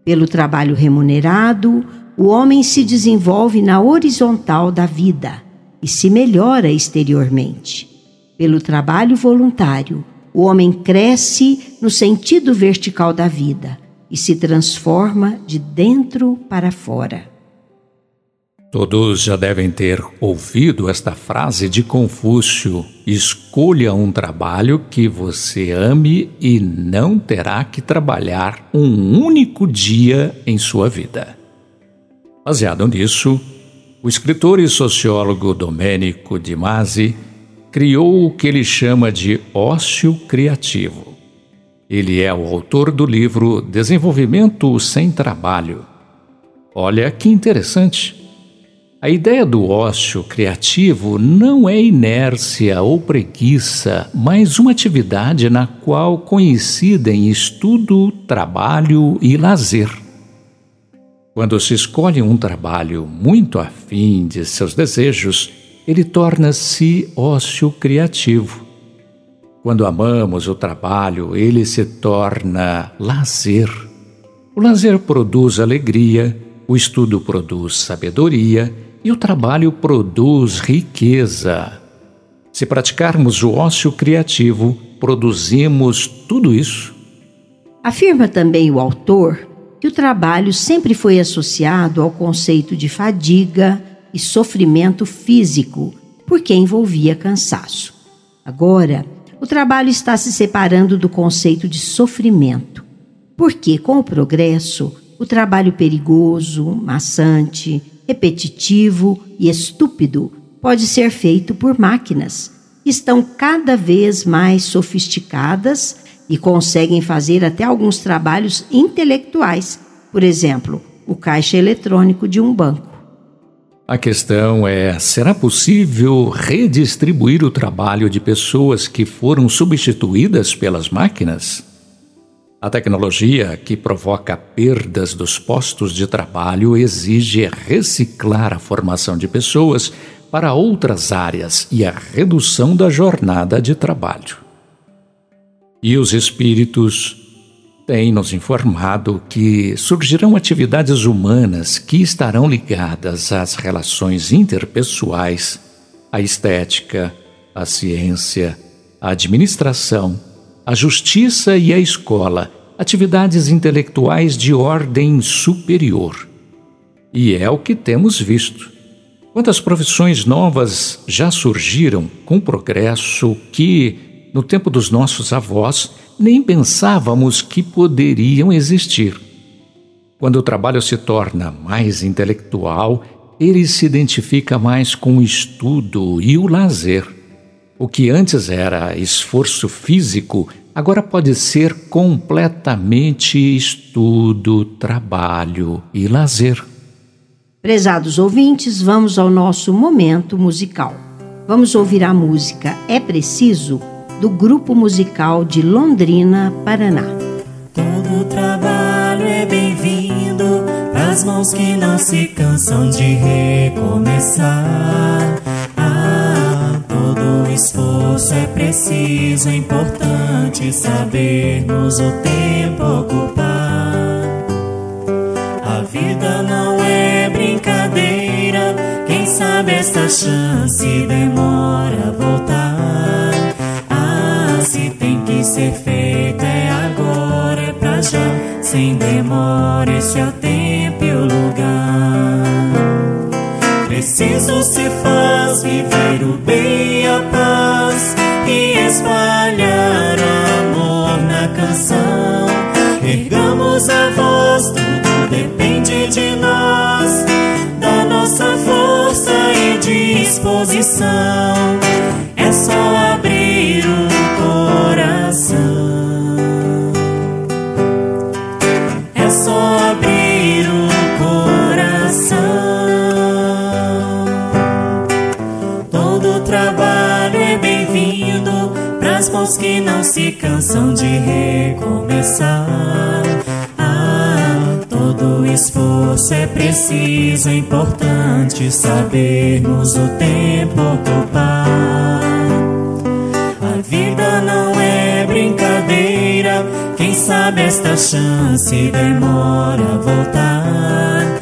Pelo 0.04 0.26
trabalho 0.26 0.74
remunerado, 0.74 1.84
o 2.16 2.26
homem 2.26 2.62
se 2.62 2.82
desenvolve 2.82 3.62
na 3.62 3.80
horizontal 3.80 4.72
da 4.72 4.86
vida 4.86 5.42
e 5.82 5.86
se 5.86 6.10
melhora 6.10 6.70
exteriormente. 6.70 7.88
Pelo 8.36 8.60
trabalho 8.60 9.14
voluntário, 9.16 10.04
o 10.32 10.42
homem 10.42 10.72
cresce 10.72 11.76
no 11.80 11.90
sentido 11.90 12.54
vertical 12.54 13.12
da 13.12 13.28
vida 13.28 13.78
e 14.10 14.16
se 14.16 14.36
transforma 14.36 15.38
de 15.46 15.58
dentro 15.58 16.36
para 16.48 16.70
fora. 16.70 17.29
Todos 18.70 19.24
já 19.24 19.34
devem 19.34 19.68
ter 19.68 20.00
ouvido 20.20 20.88
esta 20.88 21.10
frase 21.10 21.68
de 21.68 21.82
Confúcio: 21.82 22.86
escolha 23.04 23.92
um 23.92 24.12
trabalho 24.12 24.84
que 24.88 25.08
você 25.08 25.72
ame 25.72 26.30
e 26.40 26.60
não 26.60 27.18
terá 27.18 27.64
que 27.64 27.82
trabalhar 27.82 28.70
um 28.72 29.18
único 29.18 29.66
dia 29.66 30.40
em 30.46 30.56
sua 30.56 30.88
vida. 30.88 31.36
Baseado 32.44 32.86
nisso, 32.86 33.40
o 34.00 34.08
escritor 34.08 34.60
e 34.60 34.68
sociólogo 34.68 35.52
Domênico 35.52 36.38
Di 36.38 36.54
Masi 36.54 37.16
criou 37.72 38.24
o 38.24 38.30
que 38.30 38.46
ele 38.46 38.62
chama 38.62 39.10
de 39.10 39.40
ócio 39.52 40.14
criativo. 40.28 41.18
Ele 41.88 42.22
é 42.22 42.32
o 42.32 42.46
autor 42.46 42.92
do 42.92 43.04
livro 43.04 43.60
Desenvolvimento 43.60 44.78
Sem 44.78 45.10
Trabalho. 45.10 45.84
Olha 46.72 47.10
que 47.10 47.28
interessante. 47.28 48.19
A 49.02 49.08
ideia 49.08 49.46
do 49.46 49.66
ócio 49.66 50.22
criativo 50.22 51.18
não 51.18 51.66
é 51.66 51.82
inércia 51.82 52.82
ou 52.82 53.00
preguiça, 53.00 54.10
mas 54.14 54.58
uma 54.58 54.72
atividade 54.72 55.48
na 55.48 55.66
qual 55.66 56.18
coincidem 56.18 57.30
estudo, 57.30 58.12
trabalho 58.26 59.16
e 59.22 59.38
lazer. 59.38 59.90
Quando 61.32 61.58
se 61.58 61.72
escolhe 61.72 62.20
um 62.20 62.36
trabalho 62.36 63.06
muito 63.06 63.58
afim 63.58 64.26
de 64.28 64.44
seus 64.44 64.74
desejos, 64.74 65.50
ele 65.88 66.04
torna-se 66.04 67.10
ócio 67.16 67.70
criativo. 67.70 68.66
Quando 69.62 69.86
amamos 69.86 70.46
o 70.46 70.54
trabalho, 70.54 71.34
ele 71.34 71.64
se 71.64 71.86
torna 71.86 72.92
lazer. 73.00 73.70
O 74.54 74.60
lazer 74.60 74.98
produz 74.98 75.58
alegria, 75.58 76.36
o 76.68 76.76
estudo 76.76 77.18
produz 77.18 77.78
sabedoria 77.78 78.89
e 79.02 79.10
o 79.10 79.16
trabalho 79.16 79.72
produz 79.72 80.58
riqueza. 80.58 81.80
Se 82.52 82.66
praticarmos 82.66 83.42
o 83.42 83.52
ócio 83.52 83.92
criativo, 83.92 84.76
produzimos 84.98 86.06
tudo 86.06 86.54
isso. 86.54 86.94
Afirma 87.82 88.28
também 88.28 88.70
o 88.70 88.78
autor 88.78 89.48
que 89.80 89.88
o 89.88 89.92
trabalho 89.92 90.52
sempre 90.52 90.92
foi 90.92 91.18
associado 91.18 92.02
ao 92.02 92.10
conceito 92.10 92.76
de 92.76 92.88
fadiga, 92.88 93.82
e 94.12 94.18
sofrimento 94.18 95.06
físico, 95.06 95.94
porque 96.26 96.54
envolvia 96.54 97.14
cansaço. 97.14 97.94
Agora, 98.44 99.04
o 99.40 99.46
trabalho 99.46 99.88
está 99.88 100.16
se 100.16 100.32
separando 100.32 100.98
do 100.98 101.08
conceito 101.08 101.68
de 101.68 101.78
sofrimento, 101.78 102.84
porque 103.36 103.78
com 103.78 103.98
o 103.98 104.04
progresso, 104.04 104.94
o 105.18 105.26
trabalho 105.26 105.72
perigoso, 105.72 106.64
maçante, 106.64 107.82
repetitivo 108.10 109.22
e 109.38 109.48
estúpido 109.48 110.32
pode 110.60 110.86
ser 110.86 111.10
feito 111.10 111.54
por 111.54 111.78
máquinas 111.78 112.58
estão 112.84 113.22
cada 113.22 113.76
vez 113.76 114.24
mais 114.24 114.64
sofisticadas 114.64 115.96
e 116.28 116.36
conseguem 116.36 117.00
fazer 117.00 117.44
até 117.44 117.62
alguns 117.62 117.98
trabalhos 117.98 118.64
intelectuais, 118.70 119.78
por 120.10 120.24
exemplo, 120.24 120.82
o 121.06 121.14
caixa 121.14 121.56
eletrônico 121.56 122.26
de 122.26 122.40
um 122.40 122.52
banco. 122.52 122.88
A 123.86 123.98
questão 123.98 124.66
é: 124.66 124.98
será 124.98 125.34
possível 125.34 126.28
redistribuir 126.28 127.44
o 127.44 127.50
trabalho 127.50 128.08
de 128.08 128.18
pessoas 128.18 128.88
que 128.88 129.04
foram 129.04 129.48
substituídas 129.48 130.54
pelas 130.54 130.88
máquinas? 130.90 131.69
A 132.62 132.68
tecnologia 132.68 133.56
que 133.56 133.74
provoca 133.74 134.36
perdas 134.36 135.14
dos 135.14 135.38
postos 135.38 135.94
de 135.94 136.06
trabalho 136.06 136.76
exige 136.76 137.48
reciclar 137.66 138.52
a 138.52 138.58
formação 138.58 139.16
de 139.16 139.26
pessoas 139.26 139.90
para 140.30 140.52
outras 140.52 141.10
áreas 141.10 141.66
e 141.72 141.86
a 141.86 141.90
redução 141.90 142.76
da 142.76 142.90
jornada 142.90 143.62
de 143.62 143.74
trabalho. 143.74 144.36
E 145.82 145.96
os 145.96 146.12
espíritos 146.12 147.16
têm 147.86 148.12
nos 148.12 148.34
informado 148.34 149.22
que 149.26 149.74
surgirão 149.78 150.36
atividades 150.36 151.04
humanas 151.04 151.78
que 151.78 152.02
estarão 152.02 152.46
ligadas 152.46 153.32
às 153.32 153.54
relações 153.54 154.32
interpessoais, 154.32 155.58
à 156.12 156.20
estética, 156.20 157.10
à 157.54 157.64
ciência, 157.64 158.58
à 159.00 159.12
administração 159.12 160.28
a 160.70 160.74
justiça 160.76 161.56
e 161.56 161.72
a 161.72 161.78
escola, 161.80 162.48
atividades 162.78 163.48
intelectuais 163.48 164.36
de 164.38 164.54
ordem 164.54 165.20
superior. 165.20 166.28
E 167.12 167.34
é 167.34 167.50
o 167.50 167.58
que 167.58 167.74
temos 167.74 168.20
visto. 168.20 168.70
Quantas 169.32 169.60
profissões 169.60 170.24
novas 170.24 171.00
já 171.08 171.28
surgiram 171.28 172.08
com 172.24 172.38
progresso 172.38 173.36
que, 173.50 174.28
no 174.32 174.44
tempo 174.44 174.70
dos 174.70 174.92
nossos 174.92 175.32
avós, 175.32 175.90
nem 176.16 176.40
pensávamos 176.40 177.42
que 177.42 177.64
poderiam 177.64 178.52
existir. 178.52 179.20
Quando 180.20 180.36
o 180.36 180.42
trabalho 180.42 180.80
se 180.80 180.96
torna 180.96 181.50
mais 181.50 182.04
intelectual, 182.04 183.02
ele 183.40 183.66
se 183.66 183.86
identifica 183.86 184.56
mais 184.56 184.94
com 184.94 185.16
o 185.16 185.22
estudo 185.22 186.22
e 186.22 186.38
o 186.38 186.46
lazer. 186.46 187.18
O 187.76 187.88
que 187.88 188.10
antes 188.10 188.50
era 188.50 188.94
esforço 188.94 189.66
físico 189.66 190.46
agora 190.74 191.02
pode 191.02 191.34
ser 191.34 191.88
completamente 191.88 193.38
estudo, 193.56 194.64
trabalho 194.64 195.82
e 195.92 196.08
lazer. 196.08 196.64
Prezados 197.62 198.18
ouvintes, 198.18 198.80
vamos 198.80 199.18
ao 199.18 199.28
nosso 199.28 199.72
momento 199.72 200.38
musical. 200.38 200.94
Vamos 201.46 201.74
ouvir 201.74 202.04
a 202.04 202.14
música 202.14 202.76
É 202.88 202.98
Preciso, 203.00 203.80
do 204.20 204.30
grupo 204.30 204.74
musical 204.74 205.44
de 205.44 205.60
Londrina, 205.62 206.52
Paraná. 206.64 207.04
Todo 207.74 208.24
trabalho 208.28 209.24
é 209.24 209.44
bem-vindo, 209.46 210.44
as 210.94 211.24
mãos 211.24 211.52
que 211.52 211.76
não 211.76 211.98
se 211.98 212.28
cansam 212.28 212.88
de 212.90 213.14
recomeçar 213.14 214.70
esforço 217.52 218.34
é 218.34 218.46
preciso, 218.46 219.48
é 219.48 219.54
importante 219.56 220.72
sabermos 220.72 221.98
o 221.98 222.12
tempo 222.22 222.82
ocupar. 223.00 224.24
A 225.64 225.82
vida 225.82 226.42
não 226.42 226.82
é 226.82 227.28
brincadeira, 227.30 228.74
quem 229.06 229.26
sabe 229.26 229.72
esta 229.72 230.08
chance 230.08 231.06
demora 231.06 232.08
a 232.08 232.10
voltar. 232.10 233.32
Ah, 233.90 234.60
se 234.62 234.90
tem 234.90 235.22
que 235.24 235.44
ser 235.44 235.72
feito 235.72 236.44
é 236.44 236.70
agora, 236.70 237.62
é 237.62 237.72
pra 237.72 238.00
já, 238.00 238.62
sem 238.62 238.96
demora, 238.96 239.90
esse 239.92 240.18
é 240.18 240.24
o 240.24 240.32
tempo 240.32 240.69
Preciso 244.00 244.62
se 244.62 244.88
faz 245.02 245.62
viver 245.62 246.24
o 246.24 246.38
bem 246.38 247.02
e 247.02 247.06
a 247.06 247.20
paz 247.30 248.16
e 248.46 248.86
espalhar 248.86 250.16
amor 250.58 251.18
na 251.24 251.46
canção. 251.48 252.46
Ergamos 253.04 253.90
a 253.90 254.08
voz, 254.16 254.70
tudo 254.70 255.28
depende 255.28 256.08
de 256.08 256.34
nós, 256.36 257.26
da 257.78 258.06
nossa 258.06 258.46
força 258.56 259.32
e 259.52 259.76
disposição. 260.24 261.78
É 262.38 262.50
só 262.52 263.12
abrir 263.12 263.84
o 263.84 264.08
coração. 264.42 265.69
Mãos 279.50 279.56
que 279.56 279.80
não 279.80 280.04
se 280.04 280.32
cansam 280.32 280.94
de 280.94 281.06
recomeçar. 281.06 282.66
Ah, 283.78 284.78
todo 284.88 285.44
esforço 285.46 286.34
é 286.34 286.46
preciso, 286.46 287.48
é 287.48 287.54
importante 287.54 288.70
sabermos 288.70 289.96
o 289.96 290.08
tempo 290.18 290.80
ocupar. 290.94 291.66
A 293.60 293.80
vida 293.82 294.40
não 294.42 294.80
é 294.80 295.26
brincadeira, 295.26 296.64
quem 296.96 297.12
sabe 297.14 297.62
esta 297.62 297.96
chance 297.96 298.90
demora 298.92 299.82
a 299.82 299.98
voltar. 299.98 301.39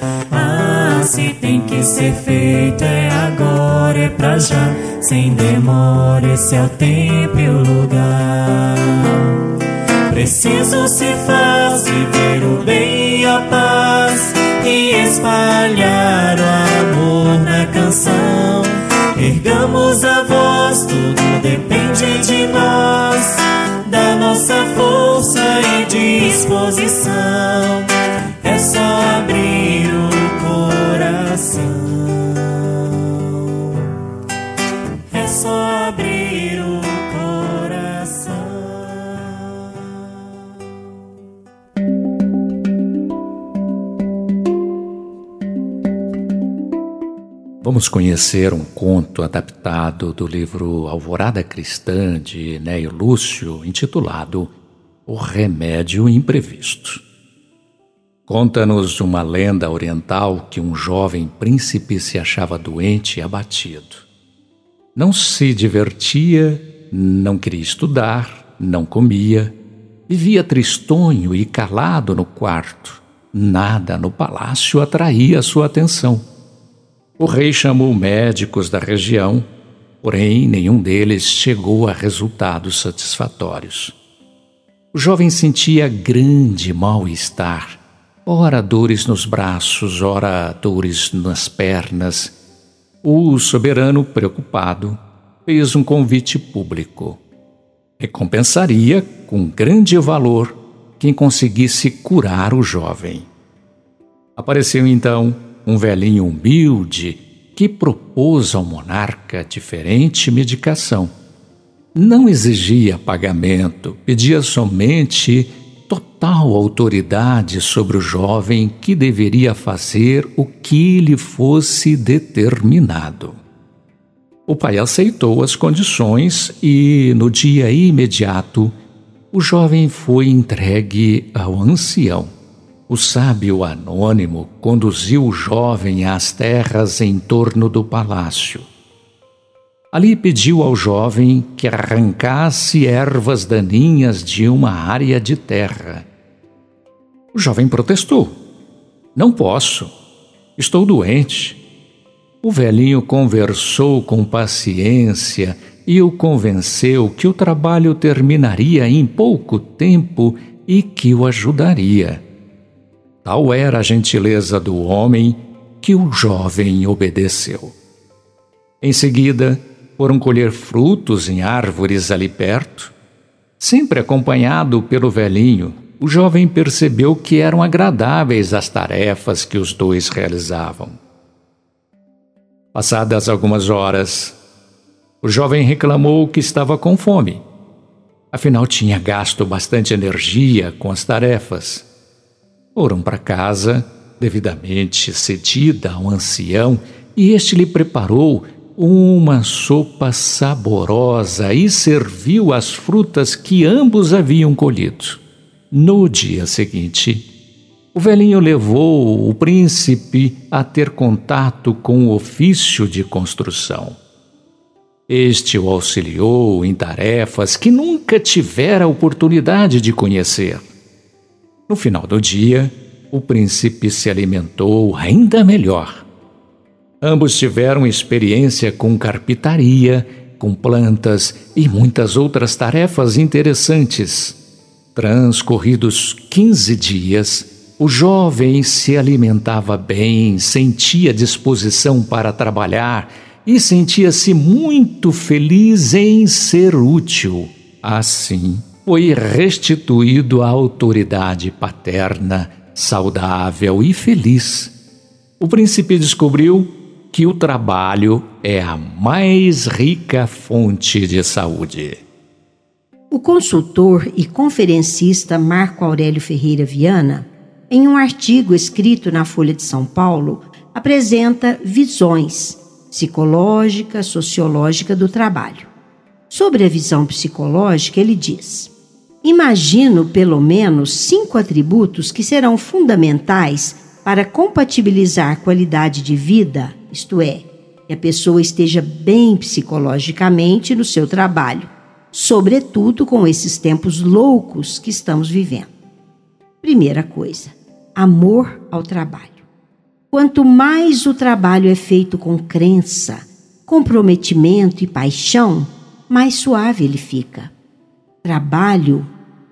Se 1.08 1.30
tem 1.40 1.62
que 1.62 1.82
ser 1.82 2.12
feito 2.12 2.84
é 2.84 3.08
agora, 3.08 3.98
é 3.98 4.08
pra 4.10 4.38
já 4.38 4.74
sem 5.00 5.32
demora, 5.32 6.34
esse 6.34 6.54
é 6.54 6.62
o 6.62 6.68
tempo 6.68 7.38
e 7.38 7.48
o 7.48 7.62
lugar. 7.62 8.76
Preciso 10.10 10.86
se 10.86 11.06
faz 11.26 11.88
viver 11.88 12.44
o 12.44 12.62
bem 12.62 13.22
e 13.22 13.26
a 13.26 13.40
paz 13.48 14.34
e 14.66 14.90
espalhar 15.06 16.36
o 16.38 16.44
amor 16.82 17.40
na 17.40 17.64
canção. 17.72 18.62
Ergamos 19.18 20.04
a 20.04 20.24
voz, 20.24 20.84
tudo 20.84 21.40
depende 21.40 22.18
de 22.18 22.46
nós, 22.48 23.36
da 23.86 24.14
nossa 24.16 24.62
força 24.76 25.40
e 25.40 25.86
disposição. 25.86 27.82
É 28.44 28.58
só 28.58 29.18
abrir 29.18 29.67
Vamos 47.68 47.86
conhecer 47.86 48.54
um 48.54 48.64
conto 48.64 49.22
adaptado 49.22 50.14
do 50.14 50.26
livro 50.26 50.88
Alvorada 50.88 51.42
Cristã 51.42 52.18
de 52.18 52.58
Neio 52.60 52.90
Lúcio, 52.90 53.62
intitulado 53.62 54.48
O 55.06 55.14
Remédio 55.16 56.08
Imprevisto. 56.08 56.98
Conta-nos 58.24 59.02
uma 59.02 59.20
lenda 59.20 59.70
oriental 59.70 60.48
que 60.50 60.62
um 60.62 60.74
jovem 60.74 61.30
príncipe 61.38 62.00
se 62.00 62.18
achava 62.18 62.56
doente 62.56 63.20
e 63.20 63.22
abatido. 63.22 63.96
Não 64.96 65.12
se 65.12 65.52
divertia, 65.52 66.88
não 66.90 67.36
queria 67.36 67.60
estudar, 67.60 68.56
não 68.58 68.86
comia, 68.86 69.54
vivia 70.08 70.42
tristonho 70.42 71.34
e 71.34 71.44
calado 71.44 72.16
no 72.16 72.24
quarto. 72.24 73.02
Nada 73.30 73.98
no 73.98 74.10
palácio 74.10 74.80
atraía 74.80 75.42
sua 75.42 75.66
atenção. 75.66 76.37
O 77.20 77.26
rei 77.26 77.52
chamou 77.52 77.92
médicos 77.92 78.70
da 78.70 78.78
região, 78.78 79.44
porém 80.00 80.46
nenhum 80.46 80.80
deles 80.80 81.24
chegou 81.24 81.88
a 81.88 81.92
resultados 81.92 82.80
satisfatórios. 82.80 83.92
O 84.94 84.98
jovem 84.98 85.28
sentia 85.28 85.88
grande 85.88 86.72
mal-estar, 86.72 87.76
ora 88.24 88.62
dores 88.62 89.04
nos 89.04 89.26
braços, 89.26 90.00
ora 90.00 90.52
dores 90.52 91.12
nas 91.12 91.48
pernas. 91.48 92.32
O 93.02 93.36
soberano, 93.40 94.04
preocupado, 94.04 94.96
fez 95.44 95.74
um 95.74 95.82
convite 95.82 96.38
público. 96.38 97.18
Recompensaria 97.98 99.04
com 99.26 99.44
grande 99.48 99.98
valor 99.98 100.56
quem 101.00 101.12
conseguisse 101.12 101.90
curar 101.90 102.54
o 102.54 102.62
jovem. 102.62 103.26
Apareceu 104.36 104.86
então 104.86 105.47
um 105.68 105.76
velhinho 105.76 106.26
humilde 106.26 107.18
que 107.54 107.68
propôs 107.68 108.54
ao 108.54 108.64
monarca 108.64 109.44
diferente 109.46 110.30
medicação. 110.30 111.10
Não 111.94 112.26
exigia 112.26 112.96
pagamento, 112.96 113.94
pedia 114.06 114.40
somente 114.40 115.46
total 115.86 116.56
autoridade 116.56 117.60
sobre 117.60 117.98
o 117.98 118.00
jovem 118.00 118.72
que 118.80 118.94
deveria 118.94 119.54
fazer 119.54 120.26
o 120.36 120.46
que 120.46 121.00
lhe 121.00 121.18
fosse 121.18 121.98
determinado. 121.98 123.34
O 124.46 124.56
pai 124.56 124.78
aceitou 124.78 125.42
as 125.42 125.54
condições 125.54 126.50
e, 126.62 127.12
no 127.14 127.30
dia 127.30 127.70
imediato, 127.70 128.72
o 129.30 129.38
jovem 129.38 129.90
foi 129.90 130.28
entregue 130.28 131.30
ao 131.34 131.60
ancião. 131.60 132.37
O 132.90 132.96
sábio 132.96 133.64
anônimo 133.64 134.48
conduziu 134.62 135.26
o 135.26 135.30
jovem 135.30 136.06
às 136.06 136.32
terras 136.32 137.02
em 137.02 137.18
torno 137.18 137.68
do 137.68 137.84
palácio. 137.84 138.62
Ali 139.92 140.16
pediu 140.16 140.62
ao 140.62 140.74
jovem 140.74 141.44
que 141.54 141.68
arrancasse 141.68 142.86
ervas 142.86 143.44
daninhas 143.44 144.24
de 144.24 144.48
uma 144.48 144.70
área 144.70 145.20
de 145.20 145.36
terra. 145.36 146.06
O 147.34 147.38
jovem 147.38 147.68
protestou: 147.68 148.32
Não 149.14 149.32
posso, 149.32 149.92
estou 150.56 150.86
doente. 150.86 151.58
O 152.42 152.50
velhinho 152.50 153.02
conversou 153.02 154.02
com 154.02 154.24
paciência 154.24 155.58
e 155.86 156.00
o 156.00 156.10
convenceu 156.10 157.10
que 157.10 157.28
o 157.28 157.34
trabalho 157.34 157.94
terminaria 157.94 158.88
em 158.88 159.04
pouco 159.04 159.58
tempo 159.58 160.36
e 160.66 160.82
que 160.82 161.14
o 161.14 161.26
ajudaria. 161.26 162.27
Tal 163.28 163.52
era 163.52 163.80
a 163.80 163.82
gentileza 163.82 164.58
do 164.58 164.74
homem 164.84 165.36
que 165.82 165.94
o 165.94 166.10
jovem 166.10 166.86
obedeceu. 166.86 167.74
Em 168.82 168.90
seguida, 168.90 169.60
foram 169.98 170.18
colher 170.18 170.50
frutos 170.50 171.28
em 171.28 171.42
árvores 171.42 172.10
ali 172.10 172.26
perto. 172.26 172.90
Sempre 173.58 174.00
acompanhado 174.00 174.80
pelo 174.80 175.10
velhinho, 175.10 175.74
o 176.00 176.08
jovem 176.08 176.48
percebeu 176.48 177.14
que 177.14 177.38
eram 177.38 177.62
agradáveis 177.62 178.54
as 178.54 178.70
tarefas 178.70 179.44
que 179.44 179.58
os 179.58 179.74
dois 179.74 180.08
realizavam. 180.08 180.88
Passadas 182.72 183.28
algumas 183.28 183.68
horas, 183.68 184.34
o 185.20 185.28
jovem 185.28 185.66
reclamou 185.66 186.26
que 186.28 186.40
estava 186.40 186.78
com 186.78 186.96
fome. 186.96 187.42
Afinal, 188.32 188.66
tinha 188.66 188.98
gasto 188.98 189.44
bastante 189.44 189.92
energia 189.92 190.72
com 190.78 190.90
as 190.90 191.04
tarefas. 191.04 191.87
Foram 192.78 193.02
para 193.02 193.18
casa, 193.18 193.84
devidamente 194.20 195.12
cedida 195.12 195.90
ao 195.90 196.08
ancião, 196.08 196.78
e 197.16 197.32
este 197.32 197.56
lhe 197.56 197.66
preparou 197.66 198.44
uma 198.76 199.42
sopa 199.42 200.12
saborosa 200.12 201.52
e 201.52 201.68
serviu 201.68 202.52
as 202.52 202.72
frutas 202.72 203.34
que 203.34 203.64
ambos 203.64 204.14
haviam 204.14 204.54
colhido. 204.54 205.18
No 205.72 206.08
dia 206.08 206.46
seguinte, 206.46 207.90
o 207.92 207.98
velhinho 207.98 208.38
levou 208.38 209.28
o 209.28 209.34
príncipe 209.34 210.36
a 210.48 210.62
ter 210.62 210.90
contato 210.90 211.74
com 211.74 212.06
o 212.06 212.14
ofício 212.14 212.86
de 212.86 213.02
construção. 213.02 213.96
Este 215.08 215.58
o 215.58 215.68
auxiliou 215.68 216.64
em 216.64 216.72
tarefas 216.76 217.56
que 217.56 217.72
nunca 217.72 218.20
tivera 218.20 218.86
oportunidade 218.86 219.80
de 219.80 219.92
conhecer. 219.92 220.60
No 221.68 221.76
final 221.76 222.06
do 222.06 222.18
dia, 222.18 222.72
o 223.12 223.20
príncipe 223.20 223.90
se 223.90 224.08
alimentou 224.08 224.96
ainda 224.96 225.44
melhor. 225.44 226.06
Ambos 227.00 227.36
tiveram 227.36 227.86
experiência 227.86 228.72
com 228.72 228.98
carpintaria, 228.98 230.06
com 230.38 230.54
plantas 230.54 231.52
e 231.54 231.68
muitas 231.68 232.16
outras 232.16 232.56
tarefas 232.56 233.18
interessantes. 233.18 234.34
Transcorridos 234.94 236.14
15 236.30 236.74
dias, 236.74 237.46
o 237.78 237.86
jovem 237.86 238.62
se 238.62 238.96
alimentava 238.96 239.76
bem, 239.76 240.38
sentia 240.38 241.12
disposição 241.12 242.02
para 242.02 242.32
trabalhar 242.32 243.12
e 243.46 243.60
sentia-se 243.60 244.32
muito 244.32 245.12
feliz 245.12 245.92
em 245.92 246.26
ser 246.26 246.74
útil. 246.74 247.48
Assim, 247.82 248.58
foi 248.88 249.12
restituído 249.12 250.40
à 250.40 250.48
autoridade 250.48 251.50
paterna, 251.50 252.50
saudável 252.74 253.82
e 253.82 253.92
feliz. 253.92 254.96
O 255.38 255.46
príncipe 255.46 255.98
descobriu 255.98 256.66
que 257.12 257.26
o 257.26 257.34
trabalho 257.34 258.24
é 258.42 258.62
a 258.62 258.78
mais 258.78 259.66
rica 259.66 260.26
fonte 260.26 261.06
de 261.06 261.22
saúde. 261.22 261.98
O 263.10 263.20
consultor 263.20 264.10
e 264.16 264.24
conferencista 264.24 265.38
Marco 265.38 265.84
Aurélio 265.84 266.22
Ferreira 266.22 266.64
Viana, 266.64 267.28
em 267.70 267.86
um 267.86 267.94
artigo 267.94 268.54
escrito 268.54 269.12
na 269.12 269.26
Folha 269.26 269.52
de 269.52 269.64
São 269.64 269.84
Paulo, 269.84 270.40
apresenta 270.74 271.60
visões 271.62 272.56
psicológica, 272.88 274.02
sociológica 274.02 274.96
do 274.96 275.10
trabalho. 275.10 275.68
Sobre 276.26 276.64
a 276.64 276.68
visão 276.70 277.04
psicológica, 277.04 278.00
ele 278.00 278.16
diz: 278.16 278.77
Imagino 279.22 280.06
pelo 280.06 280.40
menos 280.40 280.92
cinco 280.92 281.38
atributos 281.38 282.12
que 282.12 282.22
serão 282.22 282.56
fundamentais 282.56 283.74
para 284.04 284.24
compatibilizar 284.24 285.40
qualidade 285.40 286.02
de 286.02 286.14
vida, 286.14 286.74
isto 286.90 287.20
é, 287.20 287.42
que 287.86 287.92
a 287.92 287.96
pessoa 287.96 288.40
esteja 288.40 288.80
bem 288.80 289.36
psicologicamente 289.36 290.74
no 290.74 290.84
seu 290.84 291.06
trabalho, 291.06 291.68
sobretudo 292.12 293.04
com 293.04 293.26
esses 293.26 293.58
tempos 293.58 294.00
loucos 294.00 294.78
que 294.78 294.90
estamos 294.90 295.28
vivendo. 295.28 295.68
Primeira 296.62 297.02
coisa, 297.02 297.50
amor 297.94 298.60
ao 298.70 298.82
trabalho. 298.82 299.38
Quanto 300.10 300.44
mais 300.44 301.04
o 301.04 301.12
trabalho 301.12 301.68
é 301.68 301.74
feito 301.74 302.16
com 302.16 302.38
crença, 302.38 303.20
comprometimento 303.66 304.82
e 304.82 304.86
paixão, 304.86 305.66
mais 306.08 306.36
suave 306.36 306.84
ele 306.84 306.96
fica. 306.96 307.57
Trabalho, 308.28 309.06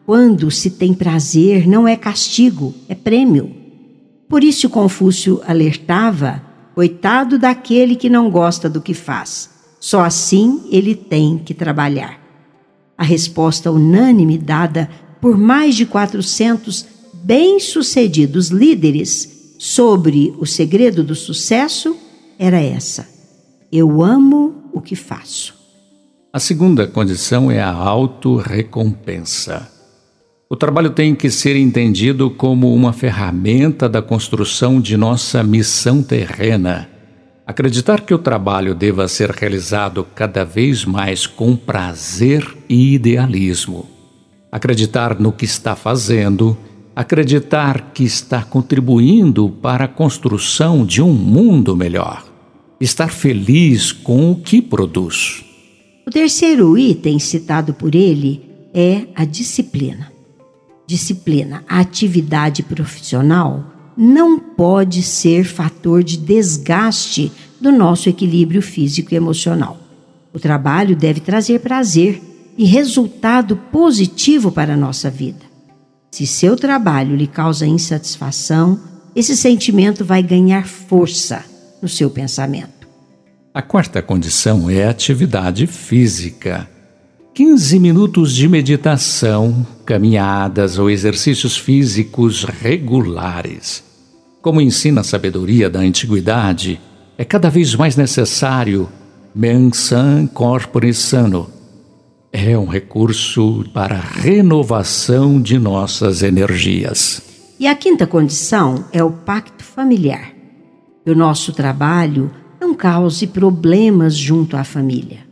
quando 0.04 0.50
se 0.50 0.68
tem 0.68 0.92
prazer, 0.92 1.66
não 1.66 1.88
é 1.88 1.96
castigo, 1.96 2.74
é 2.90 2.94
prêmio. 2.94 3.50
Por 4.28 4.44
isso 4.44 4.68
Confúcio 4.68 5.40
alertava: 5.48 6.42
coitado 6.74 7.38
daquele 7.38 7.96
que 7.96 8.10
não 8.10 8.30
gosta 8.30 8.68
do 8.68 8.82
que 8.82 8.92
faz. 8.92 9.48
Só 9.80 10.04
assim 10.04 10.68
ele 10.70 10.94
tem 10.94 11.38
que 11.38 11.54
trabalhar. 11.54 12.20
A 12.98 13.02
resposta 13.02 13.72
unânime 13.72 14.36
dada 14.36 14.90
por 15.22 15.38
mais 15.38 15.74
de 15.74 15.86
400 15.86 16.84
bem-sucedidos 17.24 18.48
líderes 18.48 19.56
sobre 19.58 20.34
o 20.38 20.44
segredo 20.44 21.02
do 21.02 21.14
sucesso 21.14 21.96
era 22.38 22.60
essa: 22.60 23.08
eu 23.72 24.02
amo 24.02 24.68
o 24.70 24.82
que 24.82 24.94
faço. 24.94 25.55
A 26.36 26.38
segunda 26.38 26.86
condição 26.86 27.50
é 27.50 27.62
a 27.62 27.72
autorrecompensa. 27.72 29.72
O 30.50 30.54
trabalho 30.54 30.90
tem 30.90 31.14
que 31.14 31.30
ser 31.30 31.56
entendido 31.56 32.28
como 32.28 32.74
uma 32.74 32.92
ferramenta 32.92 33.88
da 33.88 34.02
construção 34.02 34.78
de 34.78 34.98
nossa 34.98 35.42
missão 35.42 36.02
terrena. 36.02 36.90
Acreditar 37.46 38.02
que 38.02 38.12
o 38.12 38.18
trabalho 38.18 38.74
deva 38.74 39.08
ser 39.08 39.30
realizado 39.30 40.06
cada 40.14 40.44
vez 40.44 40.84
mais 40.84 41.26
com 41.26 41.56
prazer 41.56 42.46
e 42.68 42.92
idealismo. 42.92 43.86
Acreditar 44.52 45.18
no 45.18 45.32
que 45.32 45.46
está 45.46 45.74
fazendo 45.74 46.54
acreditar 46.94 47.92
que 47.94 48.04
está 48.04 48.42
contribuindo 48.42 49.48
para 49.48 49.86
a 49.86 49.88
construção 49.88 50.84
de 50.84 51.00
um 51.00 51.14
mundo 51.14 51.74
melhor, 51.74 52.26
estar 52.78 53.08
feliz 53.08 53.90
com 53.90 54.32
o 54.32 54.36
que 54.36 54.60
produz. 54.60 55.45
O 56.08 56.10
terceiro 56.12 56.78
item 56.78 57.18
citado 57.18 57.74
por 57.74 57.92
ele 57.92 58.48
é 58.72 59.08
a 59.12 59.24
disciplina. 59.24 60.12
Disciplina, 60.86 61.64
a 61.68 61.80
atividade 61.80 62.62
profissional, 62.62 63.64
não 63.96 64.38
pode 64.38 65.02
ser 65.02 65.42
fator 65.42 66.04
de 66.04 66.16
desgaste 66.16 67.32
do 67.60 67.72
nosso 67.72 68.08
equilíbrio 68.08 68.62
físico 68.62 69.12
e 69.12 69.16
emocional. 69.16 69.78
O 70.32 70.38
trabalho 70.38 70.94
deve 70.94 71.18
trazer 71.18 71.58
prazer 71.58 72.22
e 72.56 72.64
resultado 72.64 73.56
positivo 73.72 74.52
para 74.52 74.74
a 74.74 74.76
nossa 74.76 75.10
vida. 75.10 75.44
Se 76.12 76.24
seu 76.24 76.54
trabalho 76.54 77.16
lhe 77.16 77.26
causa 77.26 77.66
insatisfação, 77.66 78.78
esse 79.12 79.36
sentimento 79.36 80.04
vai 80.04 80.22
ganhar 80.22 80.68
força 80.68 81.44
no 81.82 81.88
seu 81.88 82.08
pensamento. 82.08 82.75
A 83.56 83.62
quarta 83.62 84.02
condição 84.02 84.68
é 84.68 84.86
atividade 84.86 85.66
física. 85.66 86.68
15 87.32 87.78
minutos 87.78 88.34
de 88.34 88.46
meditação, 88.46 89.66
caminhadas 89.86 90.78
ou 90.78 90.90
exercícios 90.90 91.56
físicos 91.56 92.44
regulares. 92.44 93.82
Como 94.42 94.60
ensina 94.60 95.00
a 95.00 95.04
sabedoria 95.04 95.70
da 95.70 95.78
antiguidade, 95.78 96.78
é 97.16 97.24
cada 97.24 97.48
vez 97.48 97.74
mais 97.74 97.96
necessário 97.96 98.90
mens 99.34 99.78
san 99.78 100.26
corpore 100.26 100.92
sano, 100.92 101.48
é 102.30 102.58
um 102.58 102.66
recurso 102.66 103.64
para 103.72 103.96
a 103.96 104.20
renovação 104.20 105.40
de 105.40 105.58
nossas 105.58 106.22
energias. 106.22 107.22
E 107.58 107.66
a 107.66 107.74
quinta 107.74 108.06
condição 108.06 108.84
é 108.92 109.02
o 109.02 109.10
pacto 109.10 109.64
familiar. 109.64 110.34
O 111.06 111.14
nosso 111.14 111.54
trabalho 111.54 112.30
não 112.60 112.74
cause 112.74 113.26
problemas 113.26 114.16
junto 114.16 114.56
à 114.56 114.64
família. 114.64 115.26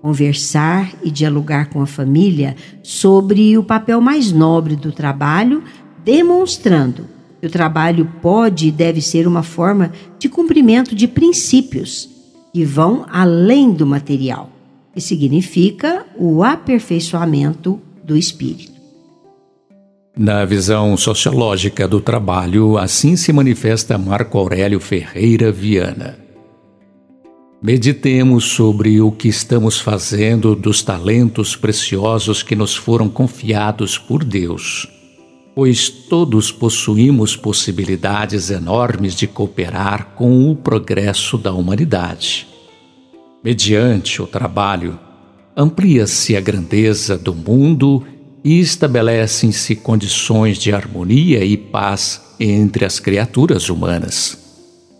conversar 0.00 0.92
e 1.04 1.12
dialogar 1.12 1.70
com 1.70 1.80
a 1.80 1.86
família 1.86 2.56
sobre 2.82 3.56
o 3.56 3.62
papel 3.62 4.00
mais 4.00 4.32
nobre 4.32 4.74
do 4.74 4.90
trabalho, 4.90 5.62
demonstrando 6.04 7.06
que 7.40 7.46
o 7.46 7.50
trabalho 7.50 8.10
pode 8.20 8.66
e 8.66 8.72
deve 8.72 9.00
ser 9.00 9.28
uma 9.28 9.44
forma 9.44 9.92
de 10.18 10.28
cumprimento 10.28 10.92
de 10.92 11.06
princípios 11.06 12.08
que 12.52 12.64
vão 12.64 13.06
além 13.10 13.72
do 13.72 13.86
material, 13.86 14.50
que 14.92 15.00
significa 15.00 16.04
o 16.16 16.42
aperfeiçoamento 16.42 17.80
do 18.04 18.16
espírito. 18.16 18.72
Na 20.16 20.44
visão 20.44 20.96
sociológica 20.96 21.88
do 21.88 22.00
trabalho, 22.00 22.76
assim 22.76 23.16
se 23.16 23.32
manifesta 23.32 23.96
Marco 23.96 24.36
Aurélio 24.36 24.78
Ferreira 24.78 25.50
Viana. 25.50 26.21
Meditemos 27.62 28.46
sobre 28.46 29.00
o 29.00 29.12
que 29.12 29.28
estamos 29.28 29.80
fazendo 29.80 30.56
dos 30.56 30.82
talentos 30.82 31.54
preciosos 31.54 32.42
que 32.42 32.56
nos 32.56 32.74
foram 32.74 33.08
confiados 33.08 33.96
por 33.96 34.24
Deus, 34.24 34.88
pois 35.54 35.88
todos 35.88 36.50
possuímos 36.50 37.36
possibilidades 37.36 38.50
enormes 38.50 39.14
de 39.14 39.28
cooperar 39.28 40.06
com 40.16 40.50
o 40.50 40.56
progresso 40.56 41.38
da 41.38 41.52
humanidade. 41.52 42.48
Mediante 43.44 44.20
o 44.20 44.26
trabalho, 44.26 44.98
amplia-se 45.56 46.36
a 46.36 46.40
grandeza 46.40 47.16
do 47.16 47.32
mundo 47.32 48.04
e 48.42 48.58
estabelecem-se 48.58 49.76
condições 49.76 50.58
de 50.58 50.72
harmonia 50.72 51.44
e 51.44 51.56
paz 51.56 52.22
entre 52.40 52.84
as 52.84 52.98
criaturas 52.98 53.68
humanas. 53.68 54.36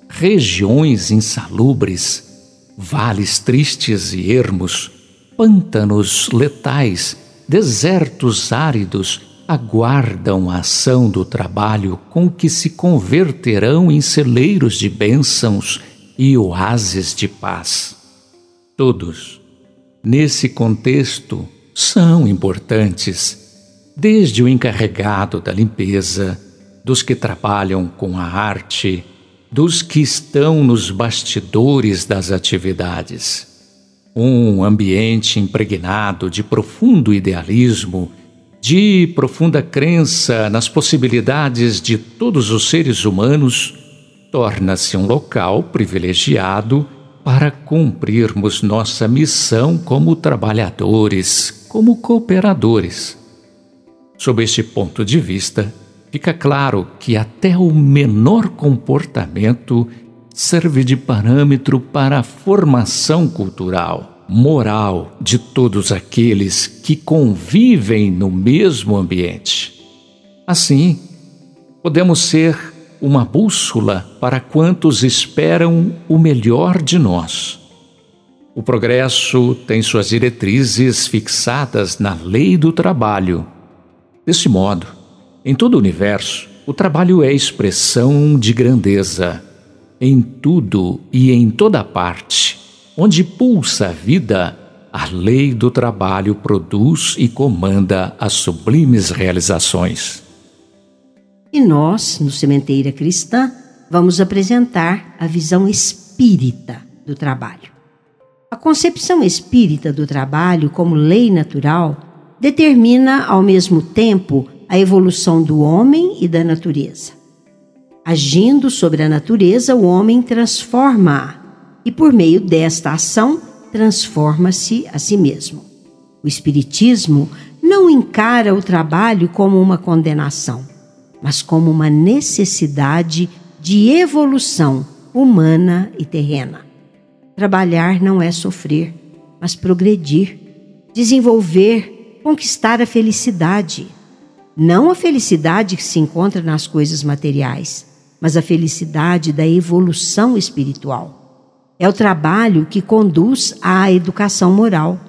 Regiões 0.09 1.11
insalubres 1.11 2.31
vales 2.77 3.39
tristes 3.39 4.13
e 4.13 4.33
ermos, 4.33 4.91
pântanos 5.37 6.29
letais, 6.33 7.17
desertos 7.49 8.53
áridos 8.53 9.21
aguardam 9.47 10.49
a 10.49 10.59
ação 10.59 11.11
do 11.11 11.25
trabalho 11.25 11.99
com 12.11 12.31
que 12.31 12.49
se 12.49 12.71
converterão 12.71 13.91
em 13.91 14.01
celeiros 14.01 14.79
de 14.79 14.89
bênçãos 14.89 15.81
e 16.17 16.37
oásis 16.37 17.15
de 17.15 17.29
paz. 17.29 17.97
Todos, 18.77 19.41
nesse 20.03 20.49
contexto, 20.49 21.47
são 21.75 22.27
importantes, 22.27 23.93
desde 23.97 24.43
o 24.43 24.49
encarregado 24.49 25.41
da 25.41 25.53
limpeza, 25.53 26.41
dos 26.85 27.03
que 27.03 27.15
trabalham 27.15 27.87
com 27.87 28.19
a 28.19 28.25
arte, 28.25 29.05
dos 29.53 29.83
que 29.83 30.01
estão 30.01 30.65
nos 30.65 30.91
bastidores 30.91 32.07
das 32.07 32.33
atividades. 32.33 33.47
Um 34.17 34.65
ambiente 34.65 35.39
impregnado 35.39 36.31
de 36.31 36.43
profundo 36.43 37.13
idealismo, 37.13 38.11
de 38.63 39.13
profunda 39.15 39.61
crença 39.61 40.49
nas 40.49 40.71
possibilidades 40.71 41.83
de 41.83 41.99
todos 41.99 42.51
os 42.51 42.71
seres 42.71 43.05
humanos, 43.05 43.75
torna-se 44.31 44.97
um 44.97 45.07
local 45.07 45.65
privilegiado 45.65 46.89
para 47.23 47.51
cumprirmos 47.51 48.63
nossa 48.63 49.07
missão 49.07 49.77
como 49.77 50.17
trabalhadores, 50.17 51.67
como 51.69 51.99
cooperadores. 51.99 53.19
Sob 54.17 54.43
este 54.43 54.63
ponto 54.63 55.05
de 55.05 55.21
vista, 55.21 55.73
fica 56.13 56.35
claro 56.35 56.87
que 57.01 57.17
até 57.17 57.57
o 57.57 57.73
menor 57.73 58.51
comportamento 58.51 59.89
serve 60.35 60.85
de 60.85 60.95
parâmetro 60.95 61.81
para 61.81 62.19
a 62.19 62.23
formação 62.23 63.27
cultural, 63.27 64.25
moral 64.29 65.17
de 65.23 65.39
todos 65.39 65.91
aqueles 65.91 66.67
que 66.67 66.97
convivem 66.97 68.11
no 68.11 68.31
mesmo 68.31 68.95
ambiente. 68.95 69.83
Assim, 70.47 71.01
podemos 71.83 72.19
ser 72.19 72.59
uma 73.01 73.25
bússola 73.25 74.07
para 74.21 74.39
quantos 74.39 75.03
esperam 75.03 75.95
o 76.09 76.19
melhor 76.19 76.83
de 76.83 76.99
nós. 76.99 77.59
O 78.55 78.63
progresso 78.63 79.55
tem 79.67 79.81
suas 79.81 80.11
diretrizes 80.11 81.07
fixadas 81.07 81.99
na 81.99 82.13
lei 82.13 82.59
do 82.59 82.71
trabalho. 82.71 83.47
Desse 84.27 84.47
modo, 84.47 84.87
em 85.45 85.55
todo 85.55 85.75
o 85.75 85.79
universo, 85.79 86.49
o 86.67 86.73
trabalho 86.73 87.23
é 87.23 87.33
expressão 87.33 88.39
de 88.39 88.53
grandeza. 88.53 89.43
Em 90.01 90.21
tudo 90.21 91.01
e 91.13 91.33
em 91.33 91.51
toda 91.51 91.83
parte, 91.83 92.59
onde 92.97 93.25
pulsa 93.25 93.89
a 93.89 93.93
vida, 93.93 94.57
a 94.93 95.07
lei 95.07 95.53
do 95.55 95.71
trabalho 95.71 96.35
produz 96.35 97.17
e 97.19 97.29
comanda 97.29 98.15
as 98.19 98.33
sublimes 98.33 99.11
realizações. 99.11 100.23
E 101.53 101.61
nós, 101.61 102.19
no 102.21 102.31
Sementeira 102.31 102.93
Cristã, 102.93 103.53
vamos 103.91 104.21
apresentar 104.21 105.17
a 105.19 105.27
visão 105.27 105.69
espírita 105.69 106.81
do 107.07 107.15
trabalho. 107.15 107.73
A 108.51 108.57
concepção 108.57 109.23
espírita 109.23 109.93
do 109.93 110.07
trabalho 110.07 110.71
como 110.71 110.95
lei 110.95 111.31
natural 111.31 112.37
determina, 112.41 113.25
ao 113.25 113.43
mesmo 113.43 113.81
tempo, 113.81 114.49
a 114.73 114.79
evolução 114.79 115.43
do 115.43 115.61
homem 115.61 116.17
e 116.23 116.27
da 116.27 116.43
natureza. 116.43 117.13
Agindo 118.03 118.71
sobre 118.71 119.03
a 119.03 119.09
natureza, 119.09 119.77
o 119.77 119.83
homem 119.83 120.23
transforma-a 120.23 121.35
e, 121.85 121.93
por 121.93 122.11
meio 122.11 122.41
desta 122.41 122.91
ação, 122.91 123.39
transforma-se 123.71 124.87
a 124.91 124.99
si 124.99 125.19
mesmo. 125.19 125.63
O 126.25 126.27
Espiritismo 126.27 127.29
não 127.63 127.91
encara 127.91 128.55
o 128.55 128.63
trabalho 128.63 129.29
como 129.29 129.61
uma 129.61 129.77
condenação, 129.77 130.67
mas 131.23 131.43
como 131.43 131.71
uma 131.71 131.91
necessidade 131.91 133.29
de 133.61 133.91
evolução 133.91 134.87
humana 135.13 135.93
e 135.99 136.07
terrena. 136.07 136.65
Trabalhar 137.37 138.01
não 138.01 138.23
é 138.23 138.33
sofrer, 138.33 138.95
mas 139.39 139.55
progredir, 139.55 140.39
desenvolver, 140.95 142.21
conquistar 142.25 142.81
a 142.81 142.87
felicidade 142.87 143.87
não 144.57 144.91
a 144.91 144.95
felicidade 144.95 145.77
que 145.77 145.85
se 145.85 145.99
encontra 145.99 146.43
nas 146.43 146.67
coisas 146.67 147.03
materiais, 147.03 147.87
mas 148.21 148.37
a 148.37 148.43
felicidade 148.43 149.33
da 149.33 149.47
evolução 149.47 150.37
espiritual. 150.37 151.75
É 151.79 151.89
o 151.89 151.93
trabalho 151.93 152.67
que 152.67 152.81
conduz 152.81 153.55
à 153.61 153.91
educação 153.91 154.53
moral. 154.53 155.01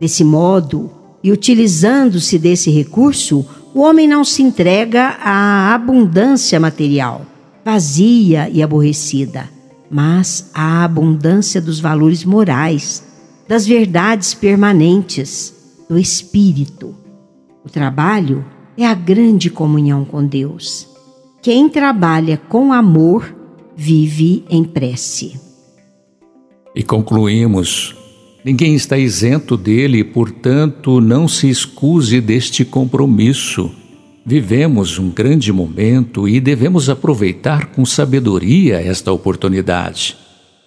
Desse 0.00 0.24
modo, 0.24 0.90
e 1.22 1.30
utilizando-se 1.30 2.38
desse 2.38 2.70
recurso, 2.70 3.46
o 3.74 3.80
homem 3.80 4.08
não 4.08 4.24
se 4.24 4.42
entrega 4.42 5.16
à 5.22 5.74
abundância 5.74 6.58
material, 6.58 7.26
vazia 7.64 8.48
e 8.50 8.62
aborrecida, 8.62 9.48
mas 9.90 10.50
à 10.54 10.84
abundância 10.84 11.60
dos 11.60 11.78
valores 11.78 12.24
morais, 12.24 13.04
das 13.46 13.66
verdades 13.66 14.34
permanentes, 14.34 15.54
do 15.88 15.98
espírito. 15.98 16.94
O 17.64 17.68
trabalho 17.68 18.44
é 18.76 18.86
a 18.86 18.94
grande 18.94 19.50
comunhão 19.50 20.04
com 20.04 20.24
Deus. 20.24 20.88
Quem 21.42 21.68
trabalha 21.68 22.36
com 22.48 22.72
amor 22.72 23.34
vive 23.76 24.44
em 24.48 24.64
prece. 24.64 25.38
E 26.74 26.82
concluímos: 26.82 27.94
ninguém 28.44 28.74
está 28.74 28.96
isento 28.96 29.56
dele, 29.56 30.04
portanto, 30.04 31.00
não 31.00 31.26
se 31.26 31.48
excuse 31.48 32.20
deste 32.20 32.64
compromisso. 32.64 33.70
Vivemos 34.24 34.98
um 34.98 35.10
grande 35.10 35.52
momento 35.52 36.28
e 36.28 36.40
devemos 36.40 36.88
aproveitar 36.88 37.72
com 37.72 37.84
sabedoria 37.84 38.80
esta 38.80 39.10
oportunidade. 39.10 40.16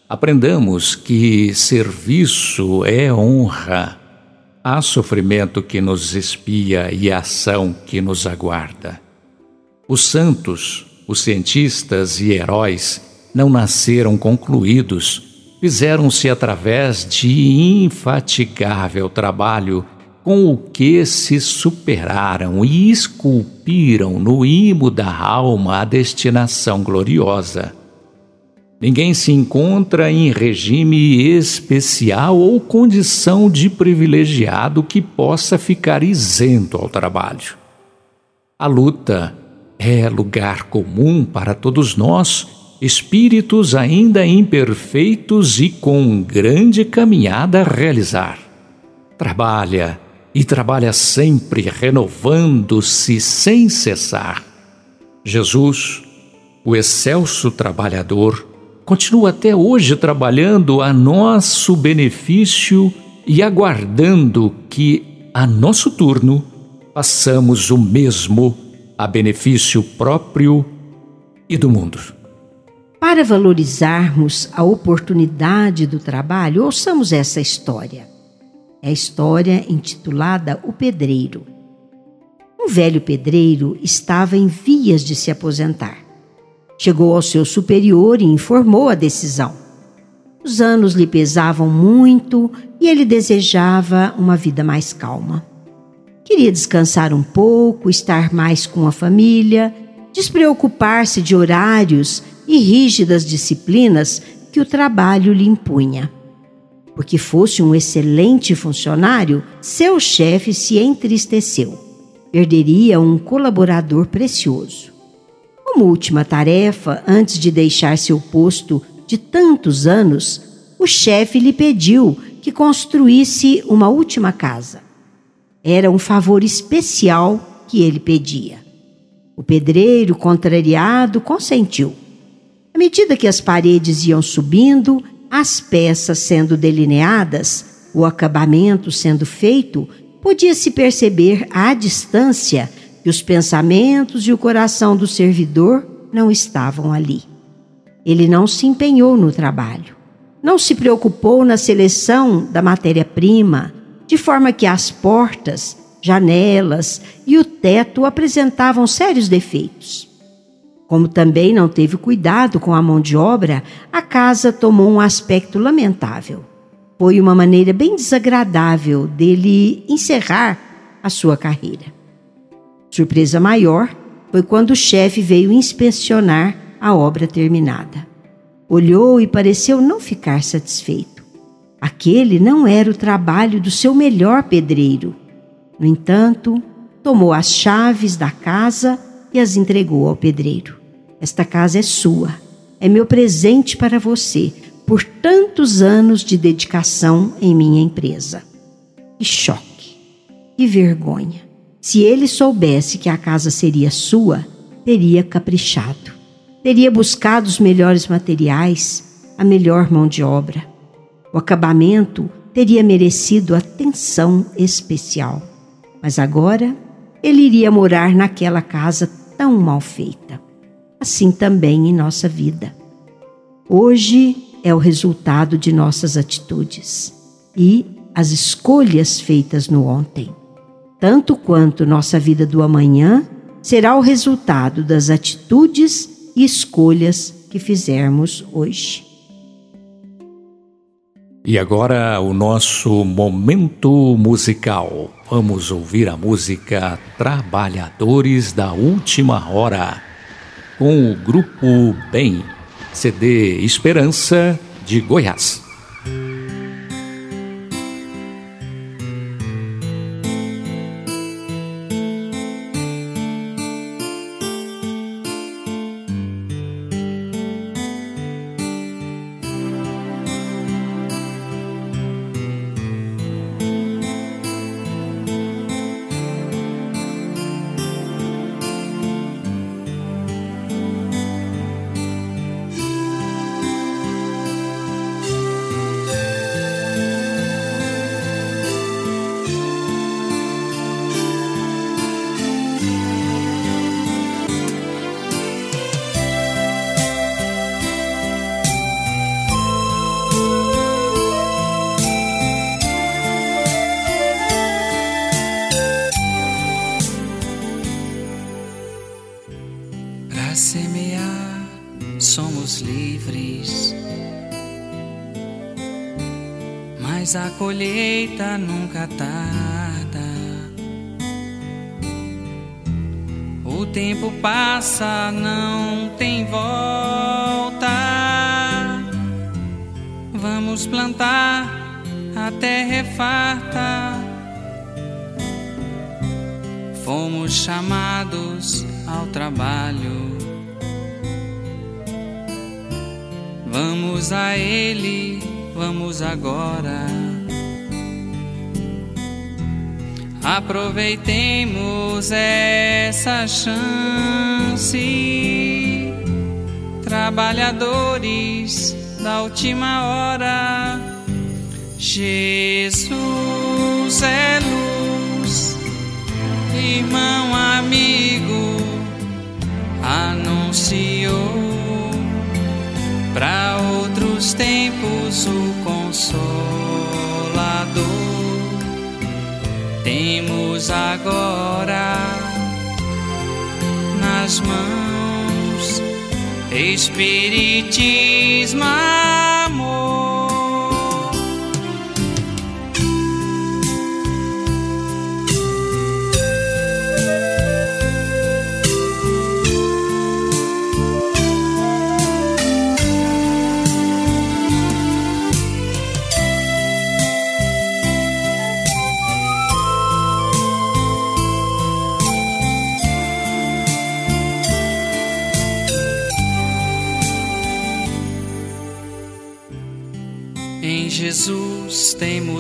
Aprendamos 0.10 0.94
que 0.94 1.54
serviço 1.56 2.84
é 2.86 3.12
honra 3.14 4.05
Há 4.68 4.82
sofrimento 4.82 5.62
que 5.62 5.80
nos 5.80 6.16
espia 6.16 6.92
e 6.92 7.12
ação 7.12 7.72
que 7.86 8.02
nos 8.02 8.26
aguarda. 8.26 9.00
Os 9.88 10.04
santos, 10.04 11.04
os 11.08 11.22
cientistas 11.22 12.20
e 12.20 12.32
heróis 12.32 13.00
não 13.32 13.48
nasceram 13.48 14.18
concluídos, 14.18 15.22
fizeram-se 15.62 16.32
através 16.32 17.06
de 17.08 17.30
infatigável 17.84 19.08
trabalho 19.08 19.86
com 20.24 20.52
o 20.52 20.58
que 20.58 21.06
se 21.06 21.40
superaram 21.40 22.66
e 22.66 22.90
esculpiram 22.90 24.20
no 24.20 24.44
imo 24.44 24.90
da 24.90 25.16
alma 25.16 25.82
a 25.82 25.86
destinação 25.86 26.82
gloriosa. 26.82 27.85
Ninguém 28.86 29.16
se 29.16 29.32
encontra 29.32 30.12
em 30.12 30.32
regime 30.32 31.24
especial 31.36 32.38
ou 32.38 32.62
condição 32.62 33.50
de 33.50 33.68
privilegiado 33.68 34.84
que 34.84 35.02
possa 35.02 35.58
ficar 35.58 36.04
isento 36.04 36.78
ao 36.78 36.88
trabalho. 36.88 37.58
A 38.60 38.68
luta 38.68 39.36
é 39.80 40.08
lugar 40.08 40.66
comum 40.66 41.26
para 41.26 41.56
todos 41.56 41.96
nós 41.96 42.48
espíritos 42.80 43.74
ainda 43.74 44.24
imperfeitos 44.24 45.60
e 45.60 45.72
com 45.72 46.22
grande 46.22 46.86
caminhada 46.86 47.62
a 47.62 47.64
realizar. 47.64 48.38
Trabalha 49.18 50.00
e 50.32 50.44
trabalha 50.44 50.94
sempre, 50.94 51.64
renovando-se 51.64 53.20
sem 53.20 53.68
cessar. 53.68 54.44
Jesus, 55.24 56.04
o 56.64 56.76
excelso 56.76 57.50
trabalhador, 57.50 58.54
continua 58.86 59.32
até 59.32 59.56
hoje 59.56 59.96
trabalhando 59.96 60.82
a 60.82 60.94
nosso 60.94 61.76
benefício 61.76 62.94
e 63.26 63.42
aguardando 63.42 64.54
que, 64.70 65.28
a 65.34 65.48
nosso 65.48 65.90
turno, 65.90 66.46
façamos 66.94 67.72
o 67.72 67.78
mesmo 67.78 68.56
a 68.96 69.08
benefício 69.08 69.82
próprio 69.82 70.64
e 71.50 71.58
do 71.58 71.70
mundo. 71.70 72.00
Para 73.00 73.24
valorizarmos 73.24 74.50
a 74.54 74.64
oportunidade 74.64 75.88
do 75.88 76.00
trabalho, 76.00 76.64
ouçamos 76.64 77.12
essa 77.12 77.42
história. 77.42 78.08
É 78.82 78.90
a 78.90 78.92
história 78.92 79.66
intitulada 79.68 80.60
O 80.64 80.72
Pedreiro. 80.72 81.46
Um 82.60 82.70
velho 82.70 83.02
pedreiro 83.02 83.78
estava 83.82 84.38
em 84.38 84.48
vias 84.48 85.04
de 85.04 85.16
se 85.16 85.30
aposentar. 85.30 86.05
Chegou 86.78 87.16
ao 87.16 87.22
seu 87.22 87.46
superior 87.46 88.22
e 88.22 88.26
informou 88.26 88.90
a 88.90 88.96
decisão. 88.96 89.54
Os 90.44 90.62
anos 90.62 90.94
lhe 90.94 91.08
pesavam 91.08 91.70
muito 91.70 92.52
e 92.80 92.88
ele 92.88 93.06
desejava 93.06 94.14
uma 94.18 94.38
vida 94.38 94.64
mais 94.64 94.94
calma. 94.94 95.46
Queria 96.24 96.52
descansar 96.52 97.14
um 97.14 97.24
pouco, 97.24 97.90
estar 97.90 98.34
mais 98.34 98.66
com 98.66 98.86
a 98.88 98.92
família, 98.92 99.74
despreocupar-se 100.14 101.22
de 101.22 101.36
horários 101.36 102.24
e 102.48 102.58
rígidas 102.58 103.26
disciplinas 103.26 104.22
que 104.52 104.60
o 104.60 104.66
trabalho 104.66 105.34
lhe 105.34 105.48
impunha. 105.48 106.12
Porque 106.96 107.18
fosse 107.18 107.62
um 107.62 107.76
excelente 107.76 108.56
funcionário, 108.56 109.44
seu 109.62 110.00
chefe 110.00 110.54
se 110.54 110.78
entristeceu. 110.78 111.78
Perderia 112.32 113.00
um 113.00 113.18
colaborador 113.18 114.08
precioso. 114.08 114.95
Como 115.76 115.88
última 115.88 116.24
tarefa, 116.24 117.04
antes 117.06 117.38
de 117.38 117.52
deixar 117.52 117.98
seu 117.98 118.18
posto 118.18 118.82
de 119.06 119.18
tantos 119.18 119.86
anos, 119.86 120.42
o 120.80 120.88
chefe 120.88 121.38
lhe 121.38 121.52
pediu 121.52 122.18
que 122.42 122.50
construísse 122.50 123.62
uma 123.68 123.90
última 123.90 124.32
casa. 124.32 124.82
Era 125.62 125.92
um 125.92 126.00
favor 126.00 126.46
especial 126.46 127.66
que 127.68 127.82
ele 127.84 128.00
pedia. 128.00 128.60
O 129.36 129.44
pedreiro, 129.44 130.16
contrariado, 130.16 131.20
consentiu. 131.20 131.94
À 132.74 132.78
medida 132.78 133.18
que 133.18 133.28
as 133.28 133.42
paredes 133.42 134.06
iam 134.08 134.22
subindo, 134.22 135.04
as 135.30 135.60
peças 135.60 136.20
sendo 136.20 136.56
delineadas, 136.56 137.90
o 137.94 138.06
acabamento 138.06 138.94
sendo 138.94 139.26
feito, 139.26 139.90
podia-se 140.22 140.72
perceber 140.72 141.46
à 141.52 141.74
distância 141.74 142.70
que 143.06 143.10
os 143.10 143.22
pensamentos 143.22 144.28
e 144.28 144.34
o 144.34 144.38
coração 144.38 144.98
do 144.98 145.06
servidor 145.06 145.86
não 146.12 146.32
estavam 146.32 146.92
ali. 146.92 147.22
Ele 148.04 148.28
não 148.28 148.48
se 148.48 148.66
empenhou 148.66 149.16
no 149.16 149.32
trabalho, 149.32 149.96
não 150.42 150.58
se 150.58 150.74
preocupou 150.74 151.46
na 151.46 151.56
seleção 151.56 152.52
da 152.52 152.64
matéria-prima, 152.64 153.72
de 154.08 154.18
forma 154.18 154.52
que 154.52 154.66
as 154.66 154.90
portas, 154.90 155.78
janelas 156.02 157.00
e 157.28 157.38
o 157.38 157.46
teto 157.46 158.06
apresentavam 158.06 158.88
sérios 158.88 159.30
defeitos. 159.30 160.10
Como 160.88 161.08
também 161.08 161.54
não 161.54 161.68
teve 161.68 161.98
cuidado 161.98 162.60
com 162.60 162.74
a 162.74 162.82
mão 162.82 163.00
de 163.00 163.16
obra, 163.16 163.62
a 163.94 164.02
casa 164.02 164.52
tomou 164.52 164.90
um 164.90 165.00
aspecto 165.00 165.60
lamentável. 165.60 166.44
Foi 166.98 167.22
uma 167.22 167.36
maneira 167.36 167.72
bem 167.72 167.96
desagradável 167.96 169.06
dele 169.06 169.86
encerrar 169.88 170.58
a 171.04 171.10
sua 171.12 171.38
carreira. 171.38 171.95
Surpresa 172.96 173.42
maior 173.42 173.94
foi 174.32 174.42
quando 174.42 174.72
o 174.72 174.76
chefe 174.76 175.20
veio 175.20 175.52
inspecionar 175.52 176.56
a 176.80 176.96
obra 176.96 177.28
terminada. 177.28 178.08
Olhou 178.70 179.20
e 179.20 179.28
pareceu 179.28 179.82
não 179.82 180.00
ficar 180.00 180.42
satisfeito. 180.42 181.22
Aquele 181.82 182.40
não 182.40 182.66
era 182.66 182.90
o 182.90 182.96
trabalho 182.96 183.60
do 183.60 183.70
seu 183.70 183.94
melhor 183.94 184.44
pedreiro. 184.44 185.14
No 185.78 185.86
entanto, 185.86 186.64
tomou 187.04 187.34
as 187.34 187.52
chaves 187.52 188.16
da 188.16 188.32
casa 188.32 188.98
e 189.34 189.42
as 189.42 189.58
entregou 189.58 190.08
ao 190.08 190.16
pedreiro. 190.16 190.78
Esta 191.20 191.44
casa 191.44 191.80
é 191.80 191.82
sua, 191.82 192.34
é 192.80 192.88
meu 192.88 193.06
presente 193.06 193.76
para 193.76 194.00
você 194.00 194.54
por 194.88 195.04
tantos 195.04 195.82
anos 195.82 196.24
de 196.24 196.38
dedicação 196.38 197.34
em 197.42 197.54
minha 197.54 197.84
empresa. 197.84 198.42
Que 199.20 199.26
choque, 199.26 199.98
que 200.56 200.66
vergonha. 200.66 201.45
Se 201.86 202.02
ele 202.02 202.28
soubesse 202.28 202.98
que 202.98 203.10
a 203.10 203.16
casa 203.16 203.52
seria 203.52 203.92
sua, 203.92 204.44
teria 204.84 205.24
caprichado. 205.24 206.14
Teria 206.64 206.90
buscado 206.90 207.46
os 207.46 207.60
melhores 207.60 208.08
materiais, 208.08 209.04
a 209.38 209.44
melhor 209.44 209.92
mão 209.92 210.08
de 210.08 210.24
obra. 210.24 210.66
O 211.32 211.38
acabamento 211.38 212.28
teria 212.52 212.82
merecido 212.82 213.54
atenção 213.54 214.48
especial. 214.58 215.44
Mas 216.02 216.18
agora 216.18 216.76
ele 217.22 217.44
iria 217.44 217.70
morar 217.70 218.16
naquela 218.16 218.64
casa 218.64 219.08
tão 219.38 219.56
mal 219.56 219.80
feita. 219.80 220.42
Assim 221.00 221.32
também 221.32 221.88
em 221.88 221.94
nossa 221.94 222.28
vida. 222.28 222.76
Hoje 223.70 224.36
é 224.64 224.74
o 224.74 224.80
resultado 224.80 225.56
de 225.56 225.72
nossas 225.72 226.18
atitudes 226.18 227.14
e 227.56 227.86
as 228.16 228.32
escolhas 228.32 229.22
feitas 229.22 229.70
no 229.70 229.86
ontem. 229.86 230.34
Tanto 231.00 231.36
quanto 231.36 231.86
nossa 231.86 232.20
vida 232.20 232.46
do 232.46 232.62
amanhã 232.62 233.28
será 233.62 233.96
o 233.96 234.02
resultado 234.02 234.84
das 234.84 235.10
atitudes 235.10 236.32
e 236.36 236.44
escolhas 236.44 237.34
que 237.50 237.60
fizermos 237.60 238.46
hoje. 238.52 239.04
E 241.44 241.60
agora 241.60 242.20
o 242.20 242.34
nosso 242.34 243.06
momento 243.06 243.90
musical. 244.18 245.12
Vamos 245.30 245.72
ouvir 245.72 246.10
a 246.10 246.18
música 246.18 247.00
Trabalhadores 247.18 248.52
da 248.52 248.74
Última 248.74 249.50
Hora, 249.50 250.02
com 250.78 251.12
o 251.12 251.16
grupo 251.16 251.96
Bem, 252.12 252.44
CD 252.94 253.60
Esperança 253.60 254.60
de 254.86 255.02
Goiás. 255.02 255.65
A 317.36 317.50
colheita 317.58 318.58
nunca 318.58 319.08
tarda. 319.08 320.26
O 323.64 323.86
tempo 323.86 324.32
passa, 324.42 325.32
não 325.32 326.10
tem 326.18 326.46
volta. 326.46 327.88
Vamos 330.34 330.88
plantar 330.88 331.86
a 332.36 332.52
terra 332.52 332.96
é 332.96 333.04
farta. 333.04 334.20
Fomos 337.06 337.54
chamados 337.54 338.86
ao 339.08 339.26
trabalho. 339.28 340.36
Vamos 343.72 344.32
a 344.32 344.58
Ele, 344.58 345.42
vamos 345.74 346.22
agora. 346.22 347.25
Aproveitemos 350.46 352.32
essa 352.32 353.48
chance, 353.48 353.74
trabalhadores 357.04 358.96
da 359.24 359.42
última 359.42 360.06
hora. 360.06 361.02
Jesus 361.98 364.22
é 364.22 364.60
luz, 364.60 365.76
irmão 366.76 367.56
amigo, 367.56 368.78
anunciou 370.04 371.56
para 373.34 373.80
outros 373.82 374.54
tempos 374.54 375.48
o 375.48 375.74
consolador. 375.84 376.85
Temos 380.06 380.92
agora 380.92 382.16
nas 384.22 384.60
mãos 384.60 386.00
Espiritismo 386.72 388.84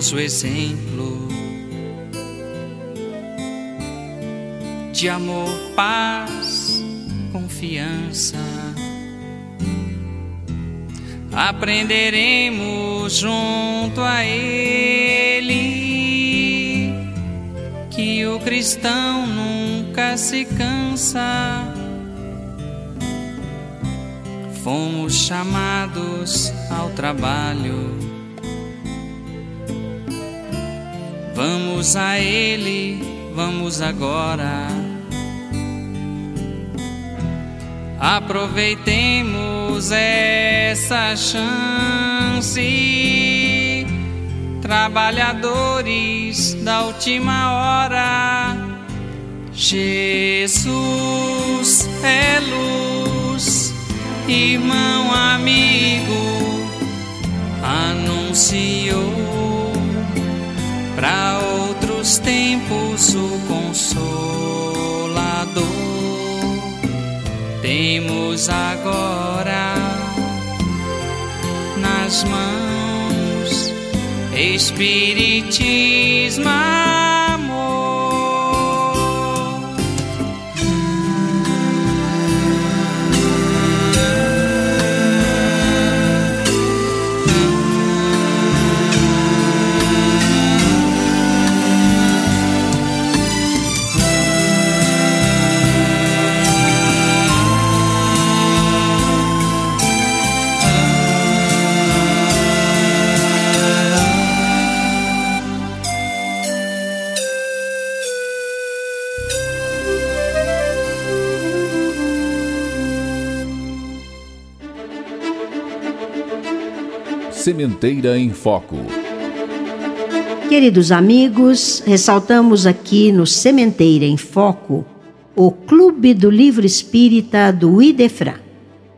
temos 0.06 0.14
o 0.14 0.20
exemplo 0.20 1.28
de 4.91 5.10
amor, 5.10 5.49
paz, 5.76 6.84
confiança. 7.32 8.38
Aprenderemos 11.32 13.14
junto 13.14 14.01
a 14.01 14.24
Ele 14.24 15.56
que 17.89 18.26
o 18.28 18.39
cristão 18.39 19.26
nunca 19.28 20.18
se 20.18 20.45
cansa. 20.45 21.64
Fomos 24.64 25.14
chamados 25.14 26.53
ao 26.70 26.89
trabalho 26.91 28.05
Vamos 31.36 31.95
a 31.97 32.17
Ele, 32.17 33.03
vamos 33.36 33.81
agora. 33.81 34.69
Aproveitemos 37.99 39.91
essa 39.91 41.13
chance, 41.17 42.61
trabalhadores 44.61 46.53
da 46.63 46.86
última 46.86 47.51
hora. 47.51 48.55
Jesus 49.51 51.89
é 52.01 52.39
luz, 52.39 53.73
irmão 54.25 55.13
amigo, 55.13 56.69
anunciou 57.61 59.36
para 60.96 61.39
outros 61.39 62.20
tempos 62.20 63.16
o 63.16 63.39
consolador 63.48 64.06
temos 67.62 68.50
agora 68.50 69.76
nas 71.78 72.24
mãos 72.24 72.66
Espiritismo. 74.36 76.50
Sementeira 117.66 118.16
em 118.16 118.30
Foco. 118.30 118.78
Queridos 120.47 120.91
amigos, 120.91 121.82
ressaltamos 121.84 122.68
aqui 122.68 123.11
no 123.11 123.26
Sementeira 123.26 124.05
em 124.05 124.18
Foco 124.18 124.86
o 125.36 125.49
Clube 125.49 126.13
do 126.13 126.30
Livro 126.30 126.63
Espírita 126.63 127.51
do 127.51 127.82
Idefran. 127.82 128.36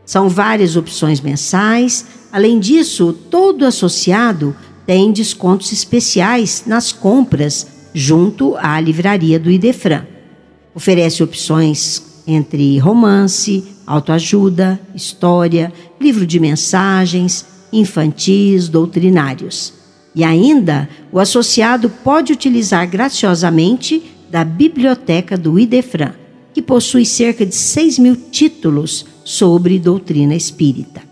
São 0.04 0.28
várias 0.28 0.76
opções 0.76 1.18
mensais. 1.18 2.04
Além 2.30 2.60
disso, 2.60 3.14
todo 3.30 3.64
associado 3.64 4.54
tem 4.84 5.12
descontos 5.12 5.72
especiais 5.72 6.64
nas 6.66 6.92
compras 6.92 7.66
junto 7.94 8.54
à 8.58 8.78
livraria 8.78 9.40
do 9.40 9.50
Idefran. 9.50 10.04
Oferece 10.74 11.22
opções 11.22 12.22
entre 12.26 12.76
romance, 12.76 13.64
autoajuda, 13.86 14.78
história, 14.94 15.72
livro 15.98 16.26
de 16.26 16.38
mensagens, 16.38 17.46
infantis, 17.72 18.68
doutrinários. 18.68 19.72
E 20.14 20.24
ainda, 20.24 20.88
o 21.12 21.18
associado 21.18 21.88
pode 21.88 22.32
utilizar 22.32 22.88
graciosamente 22.88 24.02
da 24.30 24.44
biblioteca 24.44 25.36
do 25.36 25.58
Idefran, 25.58 26.12
que 26.52 26.60
possui 26.60 27.04
cerca 27.04 27.46
de 27.46 27.54
6 27.54 27.98
mil 27.98 28.16
títulos 28.16 29.06
sobre 29.24 29.78
doutrina 29.78 30.34
espírita. 30.34 31.02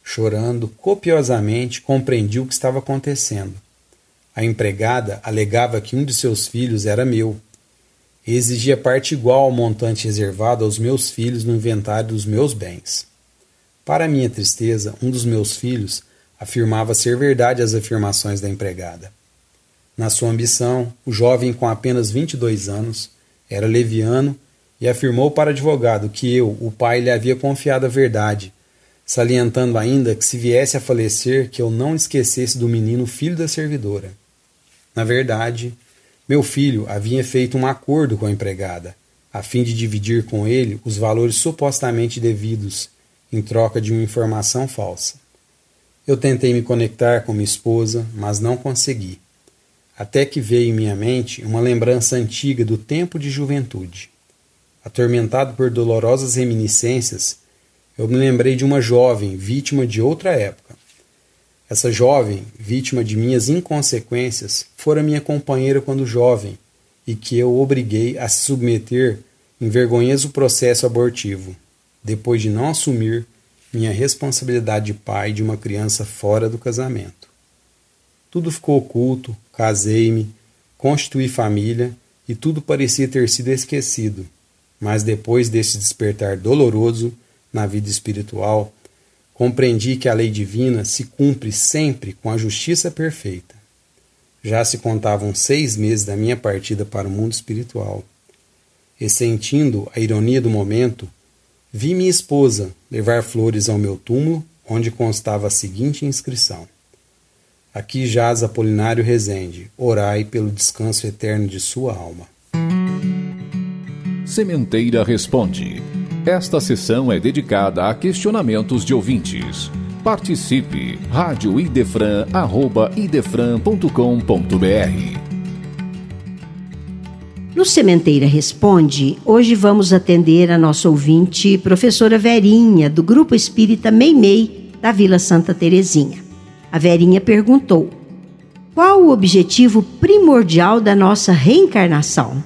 Chorando 0.00 0.68
copiosamente, 0.68 1.80
compreendi 1.80 2.38
o 2.38 2.46
que 2.46 2.52
estava 2.52 2.78
acontecendo. 2.78 3.54
A 4.32 4.44
empregada 4.44 5.18
alegava 5.24 5.80
que 5.80 5.96
um 5.96 6.04
de 6.04 6.14
seus 6.14 6.46
filhos 6.46 6.86
era 6.86 7.04
meu 7.04 7.36
e 8.24 8.36
exigia 8.36 8.76
parte 8.76 9.14
igual 9.14 9.40
ao 9.40 9.50
montante 9.50 10.06
reservado 10.06 10.64
aos 10.64 10.78
meus 10.78 11.10
filhos 11.10 11.42
no 11.42 11.56
inventário 11.56 12.10
dos 12.10 12.24
meus 12.24 12.54
bens. 12.54 13.08
Para 13.84 14.06
minha 14.06 14.30
tristeza, 14.30 14.94
um 15.02 15.10
dos 15.10 15.24
meus 15.24 15.56
filhos 15.56 16.04
afirmava 16.38 16.94
ser 16.94 17.16
verdade 17.16 17.60
as 17.60 17.74
afirmações 17.74 18.40
da 18.40 18.48
empregada. 18.48 19.12
Na 19.96 20.10
sua 20.10 20.30
ambição, 20.30 20.92
o 21.06 21.12
jovem 21.12 21.52
com 21.52 21.68
apenas 21.68 22.10
22 22.10 22.68
anos 22.68 23.10
era 23.48 23.66
leviano 23.66 24.36
e 24.80 24.88
afirmou 24.88 25.30
para 25.30 25.50
advogado 25.50 26.08
que 26.08 26.34
eu, 26.34 26.56
o 26.60 26.72
pai, 26.76 27.00
lhe 27.00 27.10
havia 27.10 27.36
confiado 27.36 27.86
a 27.86 27.88
verdade, 27.88 28.52
salientando 29.06 29.78
ainda 29.78 30.14
que 30.14 30.24
se 30.24 30.36
viesse 30.36 30.76
a 30.76 30.80
falecer 30.80 31.48
que 31.48 31.62
eu 31.62 31.70
não 31.70 31.94
esquecesse 31.94 32.58
do 32.58 32.68
menino 32.68 33.06
filho 33.06 33.36
da 33.36 33.46
servidora. 33.46 34.12
Na 34.94 35.04
verdade, 35.04 35.72
meu 36.28 36.42
filho 36.42 36.86
havia 36.88 37.22
feito 37.22 37.56
um 37.56 37.66
acordo 37.66 38.16
com 38.16 38.26
a 38.26 38.30
empregada, 38.30 38.96
a 39.32 39.42
fim 39.42 39.62
de 39.62 39.74
dividir 39.74 40.24
com 40.24 40.46
ele 40.46 40.80
os 40.84 40.96
valores 40.96 41.36
supostamente 41.36 42.18
devidos, 42.18 42.88
em 43.32 43.42
troca 43.42 43.80
de 43.80 43.92
uma 43.92 44.02
informação 44.02 44.66
falsa. 44.66 45.14
Eu 46.06 46.16
tentei 46.16 46.52
me 46.52 46.62
conectar 46.62 47.22
com 47.22 47.32
minha 47.32 47.44
esposa, 47.44 48.06
mas 48.14 48.40
não 48.40 48.56
consegui. 48.56 49.18
Até 49.96 50.24
que 50.26 50.40
veio 50.40 50.70
em 50.70 50.72
minha 50.72 50.96
mente 50.96 51.42
uma 51.42 51.60
lembrança 51.60 52.16
antiga 52.16 52.64
do 52.64 52.76
tempo 52.76 53.18
de 53.18 53.30
juventude. 53.30 54.10
Atormentado 54.84 55.54
por 55.54 55.70
dolorosas 55.70 56.34
reminiscências, 56.34 57.38
eu 57.96 58.08
me 58.08 58.16
lembrei 58.16 58.56
de 58.56 58.64
uma 58.64 58.80
jovem 58.80 59.36
vítima 59.36 59.86
de 59.86 60.02
outra 60.02 60.32
época. 60.32 60.74
Essa 61.70 61.90
jovem, 61.92 62.42
vítima 62.58 63.04
de 63.04 63.16
minhas 63.16 63.48
inconsequências, 63.48 64.66
fora 64.76 65.02
minha 65.02 65.20
companheira 65.20 65.80
quando 65.80 66.04
jovem 66.04 66.58
e 67.06 67.14
que 67.14 67.38
eu 67.38 67.58
obriguei 67.58 68.18
a 68.18 68.28
se 68.28 68.44
submeter 68.44 69.20
em 69.60 69.68
vergonhoso 69.68 70.30
processo 70.30 70.84
abortivo, 70.86 71.54
depois 72.02 72.42
de 72.42 72.50
não 72.50 72.68
assumir 72.68 73.26
minha 73.72 73.92
responsabilidade 73.92 74.86
de 74.86 74.94
pai 74.94 75.32
de 75.32 75.42
uma 75.42 75.56
criança 75.56 76.04
fora 76.04 76.48
do 76.48 76.58
casamento. 76.58 77.23
Tudo 78.34 78.50
ficou 78.50 78.78
oculto, 78.78 79.36
casei-me, 79.52 80.28
constituí 80.76 81.28
família 81.28 81.96
e 82.28 82.34
tudo 82.34 82.60
parecia 82.60 83.06
ter 83.06 83.28
sido 83.28 83.46
esquecido. 83.52 84.26
Mas 84.80 85.04
depois 85.04 85.48
desse 85.48 85.78
despertar 85.78 86.36
doloroso 86.36 87.14
na 87.52 87.64
vida 87.64 87.88
espiritual, 87.88 88.74
compreendi 89.32 89.94
que 89.94 90.08
a 90.08 90.14
lei 90.14 90.30
divina 90.30 90.84
se 90.84 91.04
cumpre 91.04 91.52
sempre 91.52 92.12
com 92.14 92.28
a 92.28 92.36
justiça 92.36 92.90
perfeita. 92.90 93.54
Já 94.42 94.64
se 94.64 94.78
contavam 94.78 95.32
seis 95.32 95.76
meses 95.76 96.04
da 96.04 96.16
minha 96.16 96.36
partida 96.36 96.84
para 96.84 97.06
o 97.06 97.12
mundo 97.12 97.30
espiritual. 97.30 98.02
E 99.00 99.08
sentindo 99.08 99.88
a 99.94 100.00
ironia 100.00 100.40
do 100.40 100.50
momento, 100.50 101.08
vi 101.72 101.94
minha 101.94 102.10
esposa 102.10 102.74
levar 102.90 103.22
flores 103.22 103.68
ao 103.68 103.78
meu 103.78 103.96
túmulo, 103.96 104.44
onde 104.68 104.90
constava 104.90 105.46
a 105.46 105.50
seguinte 105.50 106.04
inscrição: 106.04 106.66
Aqui 107.74 108.06
jaz 108.06 108.44
Apolinário 108.44 109.02
Rezende, 109.02 109.68
orai 109.76 110.22
pelo 110.24 110.48
descanso 110.48 111.08
eterno 111.08 111.48
de 111.48 111.58
sua 111.58 111.92
alma. 111.92 112.24
Sementeira 114.24 115.02
Responde. 115.02 115.82
Esta 116.24 116.60
sessão 116.60 117.10
é 117.10 117.18
dedicada 117.18 117.88
a 117.88 117.94
questionamentos 117.94 118.84
de 118.84 118.94
ouvintes. 118.94 119.72
Participe! 120.04 121.00
Rádio 121.10 121.58
Idefran, 121.58 122.28
arroba 122.32 122.92
idefran.com.br 122.96 123.88
No 127.56 127.64
Sementeira 127.64 128.26
Responde, 128.26 129.18
hoje 129.24 129.56
vamos 129.56 129.92
atender 129.92 130.52
a 130.52 130.56
nossa 130.56 130.88
ouvinte, 130.88 131.58
professora 131.58 132.20
Verinha, 132.20 132.88
do 132.88 133.02
Grupo 133.02 133.34
Espírita 133.34 133.90
Meimei, 133.90 134.70
da 134.80 134.92
Vila 134.92 135.18
Santa 135.18 135.52
Terezinha. 135.52 136.23
A 136.74 136.78
Verinha 136.78 137.20
perguntou: 137.20 137.88
Qual 138.74 139.00
o 139.00 139.12
objetivo 139.12 139.80
primordial 139.80 140.80
da 140.80 140.92
nossa 140.92 141.30
reencarnação? 141.30 142.42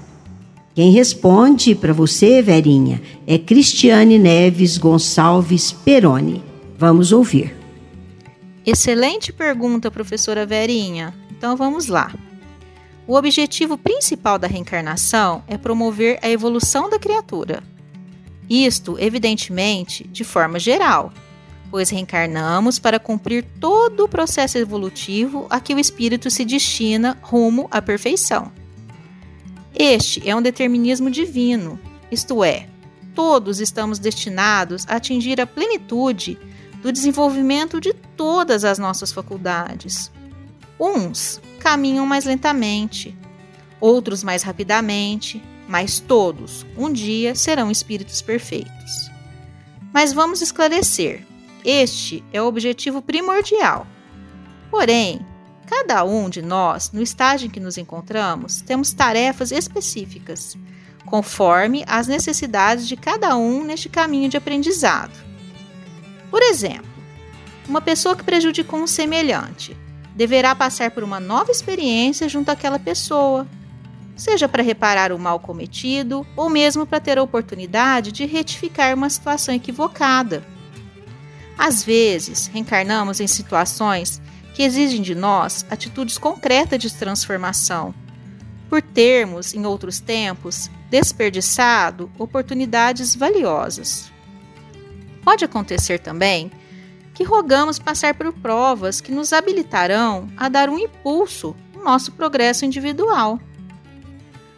Quem 0.74 0.93
responde 0.93 1.74
para 1.74 1.95
você, 1.95 2.43
Verinha, 2.43 3.01
é 3.26 3.39
Cristiane 3.39 4.18
Neves 4.18 4.76
Gonçalves 4.76 5.72
Peroni. 5.72 6.45
Vamos 6.76 7.11
ouvir. 7.11 7.57
Excelente 8.66 9.33
pergunta, 9.33 9.91
professora 9.91 10.45
Verinha. 10.45 11.14
Então 11.31 11.57
vamos 11.57 11.87
lá. 11.87 12.14
O 13.07 13.14
objetivo 13.14 13.79
principal 13.79 14.39
da 14.39 14.47
reencarnação 14.47 15.43
é 15.49 15.57
promover 15.57 16.18
a 16.20 16.29
evolução 16.29 16.91
da 16.91 16.99
criatura. 16.99 17.62
Isto, 18.47 18.99
evidentemente, 18.99 20.07
de 20.07 20.22
forma 20.22 20.59
geral, 20.59 21.14
pois 21.70 21.90
reencarnamos 21.90 22.78
para 22.78 22.98
cumprir 22.98 23.44
todo 23.60 24.04
o 24.04 24.08
processo 24.08 24.58
evolutivo 24.58 25.46
a 25.50 25.60
que 25.60 25.74
o 25.74 25.78
espírito 25.78 26.30
se 26.30 26.44
destina 26.44 27.18
rumo 27.22 27.68
à 27.70 27.80
perfeição. 27.82 28.50
Este 29.74 30.28
é 30.28 30.34
um 30.34 30.42
determinismo 30.42 31.10
divino, 31.10 31.78
isto 32.10 32.42
é, 32.42 32.68
todos 33.14 33.60
estamos 33.60 33.98
destinados 33.98 34.86
a 34.88 34.96
atingir 34.96 35.40
a 35.40 35.46
plenitude 35.46 36.38
do 36.82 36.92
desenvolvimento 36.92 37.80
de 37.80 37.92
todas 37.92 38.64
as 38.64 38.78
nossas 38.78 39.12
faculdades. 39.12 40.10
Uns 40.78 41.40
caminham 41.58 42.06
mais 42.06 42.24
lentamente, 42.24 43.16
outros 43.80 44.22
mais 44.22 44.42
rapidamente, 44.42 45.42
mas 45.68 46.00
todos 46.00 46.64
um 46.76 46.92
dia 46.92 47.34
serão 47.34 47.70
espíritos 47.70 48.22
perfeitos. 48.22 49.10
Mas 49.92 50.12
vamos 50.12 50.40
esclarecer: 50.40 51.26
este 51.64 52.24
é 52.32 52.40
o 52.40 52.46
objetivo 52.46 53.02
primordial. 53.02 53.86
Porém, 54.70 55.24
Cada 55.68 56.02
um 56.02 56.30
de 56.30 56.40
nós, 56.40 56.92
no 56.92 57.02
estágio 57.02 57.46
em 57.46 57.50
que 57.50 57.61
nos 57.61 57.76
encontramos, 57.76 58.62
temos 58.62 58.94
tarefas 58.94 59.52
específicas, 59.52 60.56
conforme 61.04 61.84
as 61.86 62.06
necessidades 62.06 62.88
de 62.88 62.96
cada 62.96 63.36
um 63.36 63.62
neste 63.62 63.86
caminho 63.90 64.30
de 64.30 64.36
aprendizado. 64.38 65.12
Por 66.30 66.42
exemplo, 66.42 66.88
uma 67.68 67.82
pessoa 67.82 68.16
que 68.16 68.24
prejudicou 68.24 68.80
um 68.80 68.86
semelhante 68.86 69.76
deverá 70.16 70.54
passar 70.54 70.90
por 70.90 71.04
uma 71.04 71.20
nova 71.20 71.50
experiência 71.50 72.30
junto 72.30 72.50
àquela 72.50 72.78
pessoa, 72.78 73.46
seja 74.16 74.48
para 74.48 74.62
reparar 74.62 75.12
o 75.12 75.18
mal 75.18 75.38
cometido 75.38 76.26
ou 76.34 76.48
mesmo 76.48 76.86
para 76.86 76.98
ter 76.98 77.18
a 77.18 77.22
oportunidade 77.22 78.11
de 78.11 78.24
retificar 78.24 78.94
uma 78.94 79.11
situação 79.11 79.54
equivocada. 79.54 80.42
Às 81.59 81.82
vezes, 81.82 82.46
reencarnamos 82.46 83.18
em 83.18 83.26
situações 83.26 84.22
que 84.54 84.62
exigem 84.62 85.02
de 85.02 85.14
nós 85.14 85.66
atitudes 85.68 86.16
concretas 86.16 86.78
de 86.78 86.94
transformação, 86.94 87.92
por 88.70 88.80
termos, 88.80 89.52
em 89.54 89.66
outros 89.66 89.98
tempos, 89.98 90.70
desperdiçado 90.88 92.11
oportunidades 92.16 93.16
valiosas. 93.16 94.11
Pode 95.24 95.44
acontecer 95.44 95.98
também 95.98 96.50
que 97.12 97.24
rogamos 97.24 97.78
passar 97.78 98.14
por 98.14 98.32
provas 98.32 99.00
que 99.00 99.11
nos 99.11 99.32
habilitarão 99.32 100.28
a 100.36 100.48
dar 100.48 100.68
um 100.68 100.78
impulso 100.78 101.56
no 101.74 101.82
nosso 101.82 102.12
progresso 102.12 102.64
individual. 102.64 103.40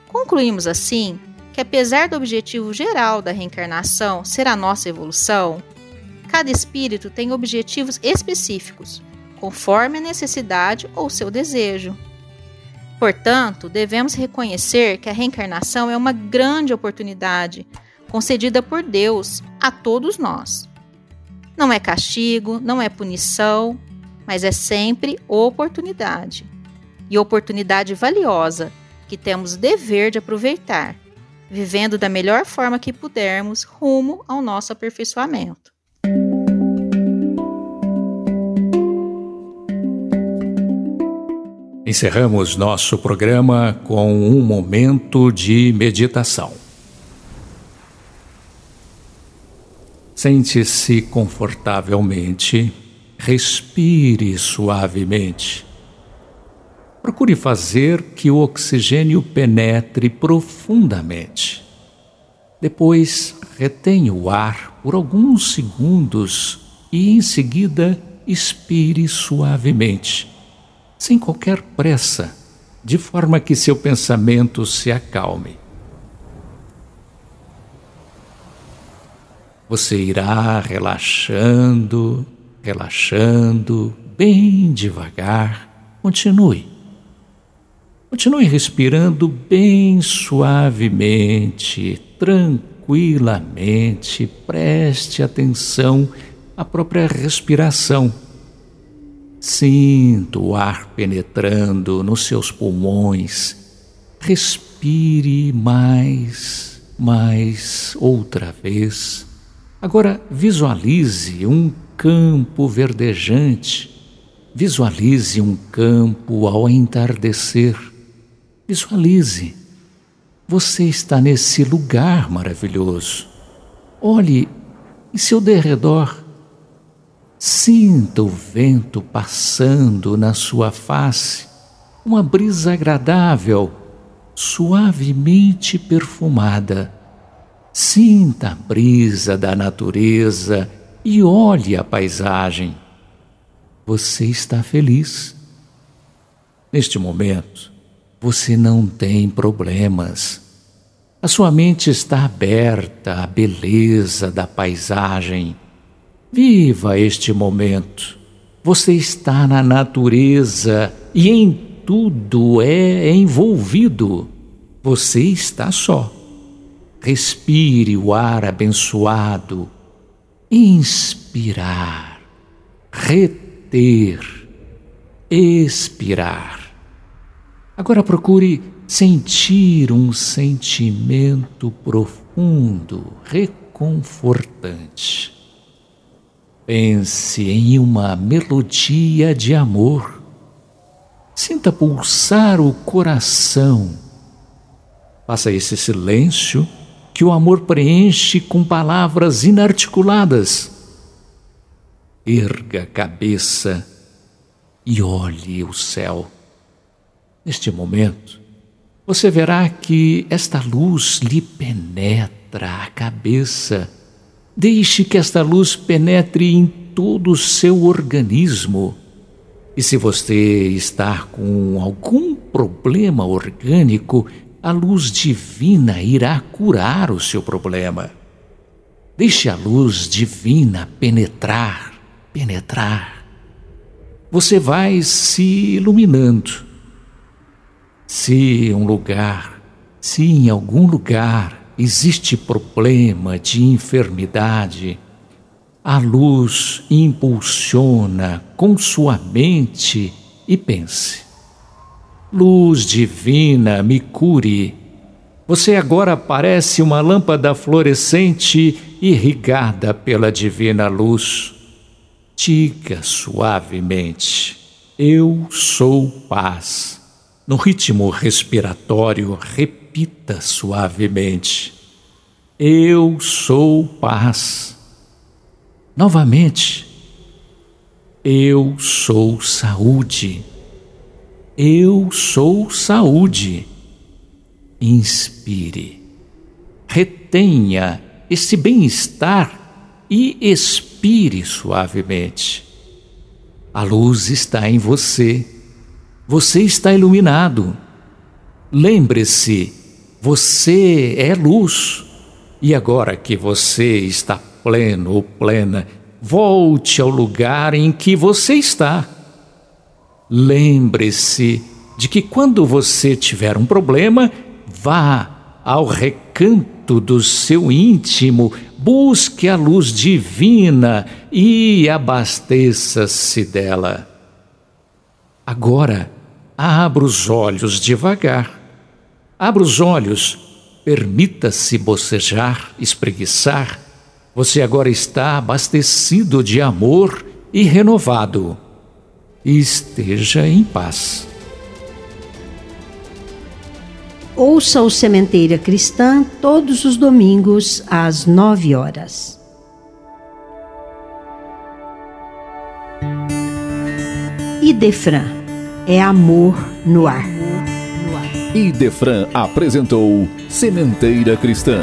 Concluímos 0.07 0.67
assim 0.67 1.19
que, 1.53 1.61
apesar 1.61 2.09
do 2.09 2.17
objetivo 2.17 2.73
geral 2.75 3.23
da 3.23 3.33
reencarnação 3.33 4.25
ser 4.25 4.47
a 4.47 4.55
nossa 4.55 4.89
evolução, 4.89 5.63
cada 6.31 6.51
espírito 6.51 7.11
tem 7.11 7.33
objetivos 7.33 7.99
específicos, 8.03 9.03
conforme 9.41 9.99
a 9.99 10.01
necessidade 10.01 10.89
ou 10.95 11.11
seu 11.11 11.31
desejo. 11.31 11.97
Portanto, 13.01 13.69
devemos 13.69 14.15
reconhecer 14.15 14.99
que 14.99 15.09
a 15.09 15.13
reencarnação 15.13 15.91
é 15.91 15.97
uma 15.97 16.13
grande 16.13 16.73
oportunidade 16.73 17.67
concedida 18.09 18.63
por 18.63 18.83
Deus 18.83 19.43
a 19.61 19.71
todos 19.71 20.19
nós. 20.19 20.69
Não 21.57 21.73
é 21.73 21.81
castigo, 21.81 22.61
não 22.61 22.81
é 22.81 22.89
punição, 22.89 23.79
mas 24.27 24.45
é 24.45 24.53
sempre 24.53 25.19
oportunidade. 25.27 26.49
E 27.09 27.19
oportunidade 27.19 27.95
valiosa 27.95 28.71
que 29.09 29.17
temos 29.17 29.57
dever 29.57 30.13
de 30.13 30.19
aproveitar, 30.19 30.95
vivendo 31.51 31.99
da 31.99 32.09
melhor 32.09 32.47
forma 32.47 32.79
que 32.79 32.93
pudermos 32.93 33.65
rumo 33.65 34.25
ao 34.29 34.41
nosso 34.41 34.73
aperfeiçoamento. 34.73 35.70
Encerramos 41.91 42.55
nosso 42.55 42.97
programa 42.97 43.81
com 43.83 44.15
um 44.15 44.41
momento 44.43 45.33
de 45.33 45.75
meditação. 45.77 46.53
Sente-se 50.15 51.03
confortavelmente, 51.03 52.73
respire 53.19 54.39
suavemente. 54.39 55.67
Procure 57.03 57.35
fazer 57.35 58.01
que 58.15 58.31
o 58.31 58.37
oxigênio 58.37 59.21
penetre 59.21 60.09
profundamente. 60.09 61.61
Depois, 62.61 63.35
retenha 63.59 64.15
o 64.15 64.31
ar 64.31 64.79
por 64.81 64.95
alguns 64.95 65.55
segundos 65.55 66.61
e, 66.93 67.11
em 67.11 67.21
seguida, 67.21 68.01
expire 68.29 69.09
suavemente 69.09 70.31
sem 71.01 71.19
qualquer 71.19 71.61
pressa, 71.63 72.37
de 72.85 72.97
forma 72.99 73.41
que 73.41 73.57
seu 73.57 73.75
pensamento 73.75 74.67
se 74.67 74.93
acalme. 74.93 75.59
Você 79.67 79.97
irá 79.97 80.61
relaxando, 80.61 82.27
relaxando, 82.63 83.97
bem 84.19 84.75
devagar. 84.75 85.97
Continue. 86.03 86.69
Continue 88.11 88.45
respirando 88.45 89.27
bem 89.27 90.03
suavemente, 90.03 91.99
tranquilamente. 92.19 94.27
Preste 94.47 95.23
atenção 95.23 96.07
à 96.55 96.65
própria 96.65 97.07
respiração 97.07 98.13
Sinta 99.41 100.39
o 100.39 100.55
ar 100.55 100.91
penetrando 100.95 102.03
nos 102.03 102.27
seus 102.27 102.53
pulmões. 102.53 103.57
Respire 104.21 105.51
mais, 105.51 106.83
mais, 106.99 107.97
outra 107.99 108.55
vez. 108.63 109.27
Agora 109.81 110.21
visualize 110.31 111.47
um 111.47 111.73
campo 111.97 112.69
verdejante. 112.69 113.89
Visualize 114.55 115.41
um 115.41 115.57
campo 115.57 116.47
ao 116.47 116.69
entardecer. 116.69 117.75
Visualize. 118.69 119.57
Você 120.47 120.85
está 120.85 121.19
nesse 121.19 121.65
lugar 121.65 122.31
maravilhoso. 122.31 123.27
Olhe 124.03 124.47
em 125.15 125.17
seu 125.17 125.41
derredor 125.41 126.20
Sinta 127.43 128.23
o 128.23 128.29
vento 128.29 129.01
passando 129.01 130.15
na 130.15 130.35
sua 130.35 130.71
face, 130.71 131.47
uma 132.05 132.23
brisa 132.23 132.75
agradável, 132.75 133.73
suavemente 134.35 135.79
perfumada. 135.79 136.93
Sinta 137.73 138.51
a 138.51 138.55
brisa 138.55 139.39
da 139.39 139.57
natureza 139.57 140.71
e 141.03 141.23
olhe 141.23 141.79
a 141.79 141.83
paisagem. 141.83 142.77
Você 143.87 144.27
está 144.27 144.63
feliz. 144.63 145.35
Neste 146.71 146.99
momento, 146.99 147.73
você 148.21 148.55
não 148.55 148.87
tem 148.87 149.31
problemas. 149.31 150.43
A 151.23 151.27
sua 151.27 151.51
mente 151.51 151.89
está 151.89 152.23
aberta 152.23 153.23
à 153.23 153.27
beleza 153.27 154.31
da 154.31 154.47
paisagem 154.47 155.57
Viva 156.33 156.97
este 156.97 157.33
momento. 157.33 158.17
Você 158.63 158.93
está 158.93 159.49
na 159.49 159.65
natureza 159.65 160.95
e 161.13 161.29
em 161.29 161.51
tudo 161.85 162.63
é 162.63 163.13
envolvido. 163.13 164.29
Você 164.81 165.23
está 165.23 165.73
só. 165.73 166.15
Respire 167.01 167.97
o 167.97 168.15
ar 168.15 168.45
abençoado. 168.45 169.69
Inspirar, 170.51 172.21
reter, 172.93 174.21
expirar. 175.29 176.61
Agora 177.77 178.05
procure 178.05 178.63
sentir 178.87 179.91
um 179.91 180.13
sentimento 180.13 181.73
profundo, 181.83 183.15
reconfortante. 183.25 185.40
Pense 186.73 187.51
em 187.51 187.81
uma 187.81 188.15
melodia 188.15 189.35
de 189.35 189.57
amor. 189.57 190.23
Sinta 191.35 191.73
pulsar 191.73 192.61
o 192.61 192.73
coração. 192.73 193.99
Faça 195.27 195.51
esse 195.51 195.77
silêncio 195.77 196.65
que 197.13 197.25
o 197.25 197.33
amor 197.33 197.63
preenche 197.63 198.39
com 198.41 198.63
palavras 198.63 199.43
inarticuladas. 199.43 200.71
Erga 202.25 202.85
a 202.85 202.87
cabeça 202.87 203.85
e 204.87 205.03
olhe 205.03 205.65
o 205.65 205.73
céu. 205.73 206.31
Neste 207.45 207.73
momento, 207.73 208.41
você 209.05 209.29
verá 209.29 209.69
que 209.69 210.25
esta 210.31 210.63
luz 210.63 211.19
lhe 211.19 211.41
penetra 211.41 212.85
a 212.85 212.87
cabeça 212.91 213.91
Deixe 214.61 215.05
que 215.05 215.17
esta 215.17 215.41
luz 215.41 215.75
penetre 215.75 216.53
em 216.53 216.67
todo 216.67 217.31
o 217.31 217.37
seu 217.37 217.85
organismo. 217.85 218.95
E 219.75 219.83
se 219.83 219.97
você 219.97 220.69
está 220.69 221.23
com 221.33 221.81
algum 221.81 222.35
problema 222.35 223.25
orgânico, 223.25 224.27
a 224.63 224.71
luz 224.71 225.11
divina 225.11 226.03
irá 226.03 226.41
curar 226.53 227.11
o 227.11 227.19
seu 227.19 227.41
problema. 227.41 228.11
Deixe 229.17 229.49
a 229.49 229.55
luz 229.55 230.07
divina 230.07 230.87
penetrar, 231.01 231.95
penetrar. 232.31 233.25
Você 234.31 234.59
vai 234.59 235.01
se 235.01 235.77
iluminando. 235.77 236.51
Se 238.07 238.75
um 238.75 238.85
lugar, 238.85 239.59
se 240.03 240.23
em 240.23 240.51
algum 240.51 240.87
lugar 240.87 241.60
existe 241.81 242.37
problema 242.37 243.39
de 243.39 243.65
enfermidade, 243.65 244.99
a 245.83 245.97
luz 245.97 246.83
impulsiona 246.91 248.45
com 248.55 248.77
sua 248.77 249.19
mente 249.33 250.13
e 250.47 250.57
pense: 250.57 251.23
Luz 252.31 252.85
divina, 252.85 253.83
me 253.83 253.99
cure. 253.99 254.75
Você 255.49 255.75
agora 255.75 256.17
parece 256.17 256.83
uma 256.83 257.01
lâmpada 257.01 257.55
fluorescente 257.55 258.79
irrigada 259.01 259.95
pela 259.95 260.31
divina 260.31 260.87
luz. 260.87 261.55
Diga 262.37 263.03
suavemente: 263.03 264.59
Eu 264.99 265.47
sou 265.51 266.11
paz. 266.29 267.01
No 267.47 267.57
ritmo 267.57 268.11
respiratório, 268.11 269.37
repita 269.41 269.80
suavemente: 270.41 271.73
Eu 272.59 273.19
sou 273.21 273.87
paz. 273.87 274.77
Novamente, 275.97 276.87
eu 278.25 278.77
sou 278.79 279.41
saúde. 279.41 280.45
Eu 281.57 282.11
sou 282.11 282.71
saúde. 282.71 283.67
Inspire. 284.81 286.03
Retenha 286.87 288.03
esse 288.31 288.57
bem-estar 288.57 290.05
e 290.09 290.37
expire 290.41 291.45
suavemente. 291.45 292.67
A 293.73 293.83
luz 293.83 294.31
está 294.31 294.69
em 294.69 294.79
você. 294.79 295.47
Você 296.27 296.63
está 296.63 296.93
iluminado. 296.93 297.77
Lembre-se, 298.73 299.73
você 300.21 301.15
é 301.17 301.35
luz. 301.35 302.05
E 302.61 302.75
agora 302.75 303.17
que 303.17 303.37
você 303.37 303.99
está 303.99 304.39
pleno 304.63 305.13
ou 305.13 305.23
plena, 305.23 305.87
volte 306.21 307.01
ao 307.01 307.09
lugar 307.09 307.73
em 307.73 307.91
que 307.91 308.15
você 308.15 308.55
está. 308.55 309.09
Lembre-se 310.29 311.63
de 311.97 312.09
que 312.09 312.21
quando 312.21 312.67
você 312.67 313.17
tiver 313.17 313.57
um 313.57 313.65
problema, 313.65 314.31
vá 314.67 315.61
ao 315.65 315.87
recanto 315.87 317.01
do 317.01 317.23
seu 317.23 317.73
íntimo, 317.73 318.53
busque 318.77 319.49
a 319.49 319.57
luz 319.57 319.93
divina 319.93 321.07
e 321.33 321.89
abasteça-se 321.89 323.45
dela. 323.45 324.09
Agora, 325.47 326.11
abra 326.57 327.05
os 327.05 327.29
olhos 327.29 327.81
devagar. 327.81 328.60
Abra 329.41 329.63
os 329.63 329.81
olhos, 329.81 330.39
permita-se 330.85 331.77
bocejar, 331.79 332.73
espreguiçar 332.79 333.91
você 334.35 334.63
agora 334.63 334.89
está 334.89 335.37
abastecido 335.39 336.43
de 336.43 336.61
amor 336.61 337.25
e 337.53 337.63
renovado. 337.63 338.57
Esteja 339.45 340.47
em 340.47 340.63
paz. 340.63 341.27
Ouça 344.37 344.83
o 344.83 344.89
Sementeira 344.89 345.59
Cristã 345.59 346.25
todos 346.41 346.85
os 346.85 346.97
domingos 346.97 347.83
às 347.89 348.25
nove 348.25 348.75
horas. 348.75 349.39
Idefran 354.63 355.25
é 355.87 356.01
amor 356.01 356.55
no 356.87 357.07
ar. 357.07 357.50
Idefran 358.55 359.29
apresentou 359.33 360.29
Sementeira 360.49 361.37
Cristã. 361.37 361.81